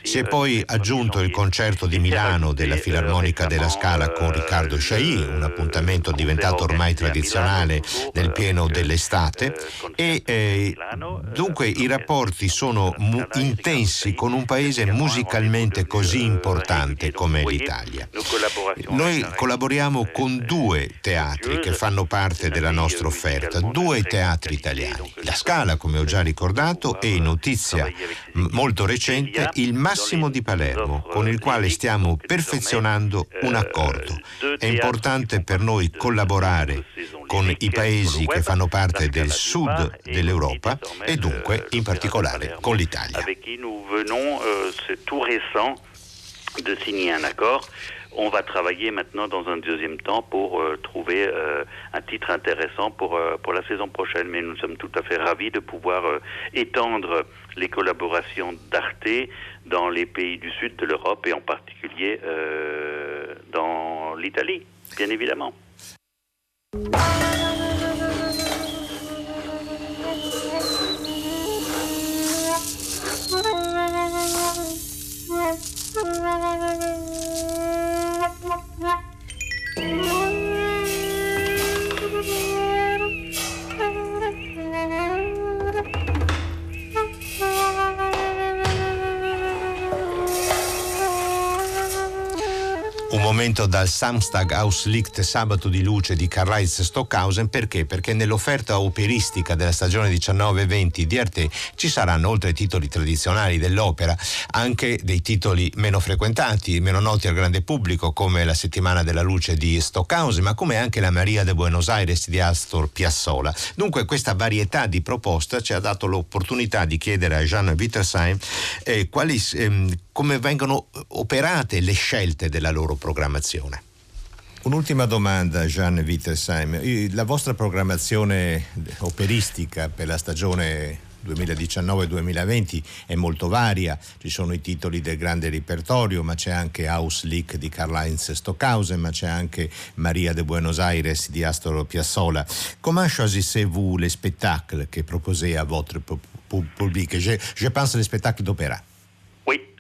Si 0.03 0.19
è 0.19 0.25
poi 0.25 0.63
aggiunto 0.65 1.21
il 1.21 1.31
concerto 1.31 1.87
di 1.87 1.99
Milano 1.99 2.53
della 2.53 2.77
Filarmonica 2.77 3.47
della 3.47 3.69
Scala 3.69 4.11
con 4.11 4.33
Riccardo 4.33 4.77
Chailly, 4.79 5.25
un 5.25 5.43
appuntamento 5.43 6.13
diventato 6.13 6.65
ormai 6.65 6.95
tradizionale 6.95 7.83
nel 8.13 8.33
pieno 8.33 8.67
dell'estate 8.67 9.55
e 9.95 10.23
eh, 10.25 10.77
dunque 11.33 11.69
i 11.69 11.87
rapporti 11.87 12.26
sono 12.33 12.95
mu- 12.99 13.27
intensi 13.35 14.15
con 14.15 14.33
un 14.33 14.45
paese 14.45 14.85
musicalmente 14.87 15.87
così 15.87 16.25
importante 16.25 17.13
come 17.13 17.45
l'Italia. 17.45 18.09
Noi 18.89 19.25
collaboriamo 19.35 20.11
con 20.13 20.45
due 20.47 20.91
teatri 21.01 21.61
che 21.61 21.73
fanno 21.73 22.05
parte 22.05 22.49
della 22.49 22.71
nostra 22.71 23.07
offerta, 23.07 23.61
due 23.61 24.03
teatri 24.03 24.55
italiani. 24.55 25.13
La 25.23 25.35
Scala, 25.35 25.77
come 25.77 25.99
ho 25.99 26.05
già 26.05 26.23
ricordato, 26.23 27.01
e 27.01 27.19
notizia 27.19 27.91
molto 28.33 28.87
recente, 28.87 29.51
il 29.55 29.75
Massimo 29.75 30.31
di 30.31 30.43
Palermo, 30.43 31.03
con 31.03 31.29
il 31.29 31.39
quale 31.39 31.69
stiamo 31.69 32.17
perfezionando 32.17 33.29
un 33.43 33.55
accordo. 33.55 34.19
È 34.59 34.67
importante 34.67 35.43
per 35.43 35.61
noi 35.61 35.91
collaborare 35.91 36.85
con 37.27 37.53
i 37.59 37.71
paesi 37.71 38.27
che 38.27 38.43
fanno 38.43 38.67
parte 38.69 39.09
del 39.09 39.31
sud 39.31 40.01
dell'Europa 40.03 40.79
e 41.05 41.17
dunque 41.17 41.67
in 41.71 41.83
particolare 41.83 42.57
con 42.61 42.77
l'Italia. 42.77 43.19
Avec 43.19 43.41
qui 43.41 43.59
nous 43.59 43.85
venons, 43.89 44.41
euh, 44.43 44.71
c'est 44.87 45.05
tout 45.05 45.21
récent, 45.21 45.75
de 46.63 46.77
signer 46.85 47.13
un 47.13 47.25
accord. 47.25 47.69
On 48.19 48.31
va 48.31 48.43
travailler 48.43 48.91
maintenant 48.91 49.29
dans 49.29 49.47
un 49.47 49.59
deuxième 49.59 49.99
temps 49.99 50.23
pour 50.23 50.61
euh, 50.61 50.79
trouver 50.83 51.27
euh, 51.27 51.65
un 51.93 52.01
titre 52.01 52.31
intéressant 52.31 52.91
pour, 52.91 53.15
euh, 53.15 53.37
pour 53.43 53.53
la 53.53 53.63
saison 53.69 53.89
prochaine. 53.89 54.29
Mais 54.29 54.41
nous 54.41 54.57
sommes 54.57 54.79
tout 54.79 54.91
à 54.95 55.03
fait 55.03 55.17
ravis 55.17 55.51
de 55.51 55.61
pouvoir 55.61 56.03
étendre 56.55 57.25
les 57.57 57.69
collaborations 57.69 58.55
d'Arte 58.71 59.29
dans 59.67 59.91
les 59.91 60.07
pays 60.07 60.39
du 60.39 60.51
sud 60.53 60.77
de 60.77 60.87
l'Europe 60.87 61.27
et 61.27 61.35
en 61.35 61.43
particulier 61.43 62.21
dans 63.53 64.15
l'Italie, 64.15 64.65
bien 64.97 65.11
évidemment. 65.11 65.53
Yeah. 66.77 67.17
Momento 93.27 93.67
dal 93.67 93.89
Samstag 93.89 94.53
Auslicht 94.53 95.21
Sabato 95.21 95.69
di 95.69 95.83
luce 95.83 96.15
di 96.15 96.29
Karl-Heinz 96.29 96.83
Stockhausen 96.83 97.49
perché? 97.49 97.85
Perché 97.85 98.15
nell'offerta 98.15 98.79
operistica 98.79 99.57
della 99.57 99.73
stagione 99.73 100.11
19-20 100.11 101.01
di 101.03 101.19
Arte 101.19 101.51
ci 101.75 101.89
saranno 101.89 102.29
oltre 102.29 102.51
ai 102.51 102.55
titoli 102.55 102.87
tradizionali 102.87 103.59
dell'opera 103.59 104.17
anche 104.53 105.01
dei 105.03 105.23
titoli 105.23 105.73
meno 105.75 105.99
frequentati, 105.99 106.79
meno 106.79 107.01
noti 107.01 107.27
al 107.27 107.35
grande 107.35 107.63
pubblico 107.63 108.13
come 108.13 108.45
la 108.45 108.55
Settimana 108.55 109.03
della 109.03 109.23
luce 109.23 109.57
di 109.57 109.81
Stockhausen 109.81 110.45
ma 110.45 110.55
come 110.55 110.77
anche 110.77 111.01
la 111.01 111.11
Maria 111.11 111.43
de 111.43 111.53
Buenos 111.53 111.89
Aires 111.89 112.29
di 112.29 112.39
Astor 112.39 112.91
Piazzolla. 112.91 113.53
Dunque 113.75 114.05
questa 114.05 114.35
varietà 114.35 114.87
di 114.87 115.01
proposta 115.01 115.61
ci 115.61 115.73
ha 115.73 115.81
dato 115.81 116.07
l'opportunità 116.07 116.85
di 116.85 116.97
chiedere 116.97 117.35
a 117.35 117.43
Jean 117.43 117.75
Wittersheim 117.77 118.39
eh, 118.85 119.09
quali, 119.09 119.43
ehm, 119.55 119.93
come 120.17 120.39
vengono 120.39 120.87
operate 121.09 121.81
le 121.81 121.93
scelte 121.93 122.49
della 122.49 122.71
loro 122.71 122.95
programmazione. 122.95 123.83
Un'ultima 124.63 125.05
domanda, 125.05 125.67
Jean 125.67 125.99
Wittelsheim. 125.99 127.15
La 127.15 127.25
vostra 127.25 127.53
programmazione 127.53 128.69
operistica 129.01 129.91
per 129.91 130.07
la 130.07 130.17
stagione 130.17 131.01
2019-2020 131.27 132.83
è 133.05 133.15
molto 133.15 133.49
varia, 133.49 133.99
ci 134.17 134.31
sono 134.31 134.55
i 134.55 134.63
titoli 134.63 135.03
del 135.03 135.19
grande 135.19 135.51
repertorio, 135.51 136.23
ma 136.23 136.35
c'è 136.35 136.51
anche 136.51 136.87
Auslick 136.87 137.57
di 137.57 137.69
Karl-Heinz 137.69 138.33
Stockhausen, 138.33 138.99
ma 138.99 139.11
c'è 139.11 139.27
anche 139.27 139.69
Maria 139.97 140.33
de 140.33 140.45
Buenos 140.45 140.79
Aires 140.79 141.29
di 141.29 141.45
Astor 141.45 141.85
Piazzolla. 141.85 142.47
Comment 142.81 143.07
choisissez-vous 143.07 143.99
les 143.99 144.13
spectacles 144.13 144.87
que 144.89 145.03
proposez 145.03 145.59
à 145.59 145.65
votre 145.65 146.01
public? 146.75 147.19
Je, 147.19 147.39
je 147.55 147.69
pense 147.69 147.95
les 147.97 148.05
spectacles 148.05 148.43
d'opéra. 148.43 148.83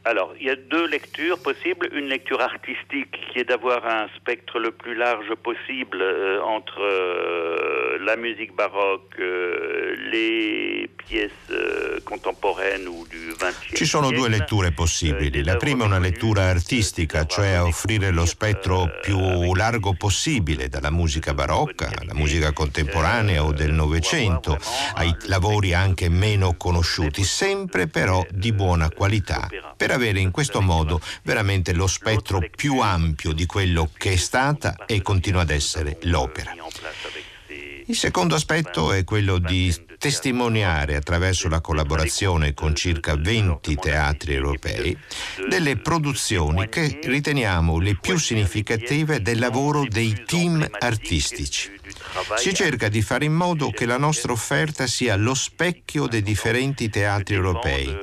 Alors, 0.06 0.34
il 0.38 0.46
y 0.46 0.50
a 0.50 0.54
deux 0.54 0.86
lectures 0.86 1.42
possibles. 1.42 1.88
Une 1.92 2.06
lecture 2.06 2.40
artistique 2.40 3.10
qui 3.32 3.40
est 3.40 3.44
d'avoir 3.44 3.84
un 3.84 4.06
spectre 4.16 4.60
le 4.60 4.70
plus 4.70 4.94
large 4.94 5.34
possible 5.42 6.00
euh, 6.00 6.40
entre 6.42 6.80
euh, 6.80 7.98
la 8.04 8.14
musique 8.14 8.54
baroque, 8.54 9.16
euh, 9.18 9.96
les 10.12 10.88
pièces 10.96 11.32
euh, 11.50 11.98
contemporaines 12.04 12.86
ou 12.86 13.04
du 13.08 13.34
XXe 13.36 13.74
Ci 13.74 13.84
sono 13.84 14.12
due 14.12 14.28
letture 14.28 14.70
possibili. 14.70 15.42
La 15.42 15.56
prima 15.56 15.82
è 15.82 15.86
una 15.86 15.98
lettura 15.98 16.50
artistica, 16.50 17.26
cioè 17.26 17.60
offrire 17.60 18.12
lo 18.12 18.26
spettro 18.26 18.88
più 19.02 19.54
largo 19.54 19.94
possibile, 19.94 20.68
dalla 20.68 20.90
musica 20.90 21.34
barocca 21.34 21.90
alla 22.00 22.14
musica 22.14 22.52
contemporanea 22.52 23.42
o 23.42 23.52
del 23.52 23.72
Novecento, 23.72 24.56
ai 24.94 25.12
lavori 25.26 25.74
anche 25.74 26.08
meno 26.08 26.54
conosciuti, 26.56 27.24
sempre 27.24 27.88
però 27.88 28.24
di 28.30 28.52
buona 28.52 28.88
qualità. 28.88 29.48
Per 29.76 29.90
avere 29.96 30.20
in 30.20 30.30
questo 30.30 30.60
modo 30.60 31.00
veramente 31.22 31.72
lo 31.72 31.86
spettro 31.86 32.48
più 32.54 32.78
ampio 32.78 33.32
di 33.32 33.46
quello 33.46 33.90
che 33.96 34.12
è 34.12 34.16
stata 34.16 34.86
e 34.86 35.02
continua 35.02 35.42
ad 35.42 35.50
essere 35.50 35.98
l'opera. 36.02 36.54
Il 37.86 37.96
secondo 37.96 38.34
aspetto 38.34 38.92
è 38.92 39.04
quello 39.04 39.38
di 39.38 39.74
testimoniare 39.98 40.96
attraverso 40.96 41.48
la 41.48 41.60
collaborazione 41.60 42.54
con 42.54 42.74
circa 42.74 43.16
20 43.16 43.74
teatri 43.76 44.34
europei 44.34 44.96
delle 45.48 45.76
produzioni 45.76 46.68
che 46.68 47.00
riteniamo 47.02 47.78
le 47.78 47.96
più 48.00 48.18
significative 48.18 49.22
del 49.22 49.38
lavoro 49.38 49.84
dei 49.86 50.24
team 50.26 50.66
artistici. 50.78 51.74
Si 52.36 52.54
cerca 52.54 52.88
di 52.88 53.02
fare 53.02 53.26
in 53.26 53.34
modo 53.34 53.70
che 53.70 53.86
la 53.86 53.98
nostra 53.98 54.32
offerta 54.32 54.86
sia 54.86 55.16
lo 55.16 55.34
specchio 55.34 56.06
dei 56.06 56.22
differenti 56.22 56.88
teatri 56.88 57.34
europei, 57.34 57.94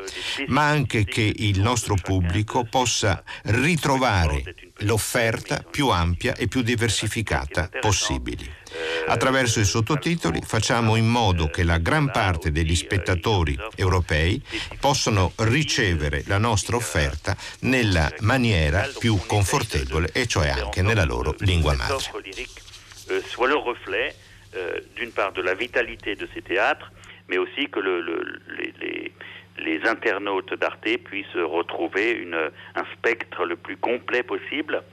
ma 0.48 0.68
anche 0.68 1.04
che 1.04 1.34
il 1.36 1.60
nostro 1.60 1.96
pubblico 1.96 2.64
possa 2.64 3.24
ritrovare 3.44 4.56
l'offerta 4.80 5.64
più 5.70 5.89
ampia 5.89 6.36
e 6.36 6.48
più 6.48 6.62
diversificata 6.62 7.70
possibile. 7.80 8.62
Attraverso 9.07 9.59
i 9.59 9.65
sottotitoli 9.65 10.41
facciamo 10.45 10.95
in 10.95 11.07
modo 11.07 11.47
che 11.47 11.63
la 11.63 11.78
gran 11.78 12.11
parte 12.11 12.51
degli 12.51 12.76
spettatori 12.76 13.57
europei 13.76 14.41
possano 14.80 15.34
ricevere 15.38 16.24
la 16.28 16.38
nostra 16.38 16.76
offerta 16.76 17.36
nella 17.61 18.11
maniera 18.19 18.88
più 18.97 19.17
confortevole 19.26 20.09
e 20.13 20.26
cioè 20.28 20.49
anche 20.49 20.82
nella 20.82 21.03
loro 21.05 21.36
lingua 21.39 21.74
madre. 21.76 22.11
euh, 24.55 24.80
d'une 24.95 25.11
part 25.11 25.34
de 25.34 25.41
la 25.41 25.53
vitalité 25.53 26.15
de 26.15 26.28
ces 26.34 26.41
théâtres, 26.41 26.91
mais 27.28 27.38
aussi 27.38 27.69
que 27.69 27.80
le, 27.80 28.01
le, 28.01 28.41
les, 28.57 29.11
les, 29.57 29.82
internautes 29.88 30.53
d'Arte 30.53 30.97
puissent 31.03 31.36
retrouver 31.36 32.11
une, 32.11 32.51
un 32.76 32.86
spectre 32.93 33.45
le 33.45 33.55
plus 33.55 33.78
complet 33.78 34.24
possible 34.24 34.84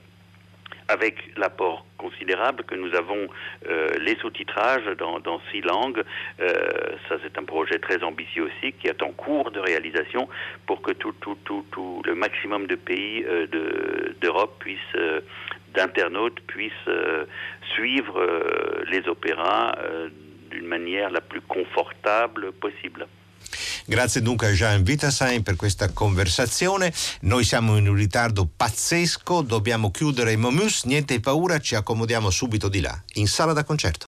avec 0.87 1.15
l'apport 1.37 1.85
considérable 2.01 2.63
que 2.63 2.75
nous 2.75 2.93
avons 2.95 3.27
euh, 3.69 3.89
les 3.99 4.15
sous-titrages 4.15 4.89
dans, 4.97 5.39
six 5.51 5.61
langues. 5.61 6.03
Euh, 6.39 6.47
ça, 7.07 7.15
c'est 7.23 7.37
un 7.37 7.43
projet 7.43 7.77
très 7.79 8.03
ambitieux 8.03 8.43
aussi 8.49 8.73
qui 8.73 8.87
est 8.87 9.01
en 9.03 9.11
cours 9.11 9.51
de 9.51 9.59
réalisation 9.59 10.27
pour 10.65 10.81
que 10.81 10.91
tout, 10.91 11.13
tout, 11.21 11.37
tout, 11.71 12.01
le 12.05 12.15
maximum 12.15 12.65
de 12.67 12.75
pays 12.75 13.23
euh, 13.23 13.45
d'Europe 14.21 14.55
de, 14.57 14.63
puissent, 14.63 14.99
d'internautes 15.75 16.41
puissent 16.47 16.89
suivre 17.73 18.15
les 18.87 19.07
opéras 19.07 19.75
d'une 20.49 20.67
manière 20.67 21.09
la 21.11 21.21
plus 21.21 21.41
confortable 21.41 22.51
possible. 22.53 23.07
Grazie 23.85 24.21
dunque 24.21 24.47
a 24.47 24.51
Jean 24.51 24.83
Vitasain 24.83 25.43
per 25.43 25.55
questa 25.55 25.89
conversazione. 25.89 26.93
Noi 27.21 27.43
siamo 27.43 27.77
in 27.77 27.87
un 27.87 27.95
ritardo 27.95 28.49
pazzesco, 28.55 29.41
dobbiamo 29.41 29.91
chiudere 29.91 30.31
i 30.31 30.37
Momus, 30.37 30.83
niente 30.83 31.19
paura, 31.19 31.59
ci 31.59 31.75
accomodiamo 31.75 32.29
subito 32.29 32.69
di 32.69 32.81
là, 32.81 32.99
in 33.13 33.27
sala 33.27 33.53
da 33.53 33.63
concerto. 33.63 33.99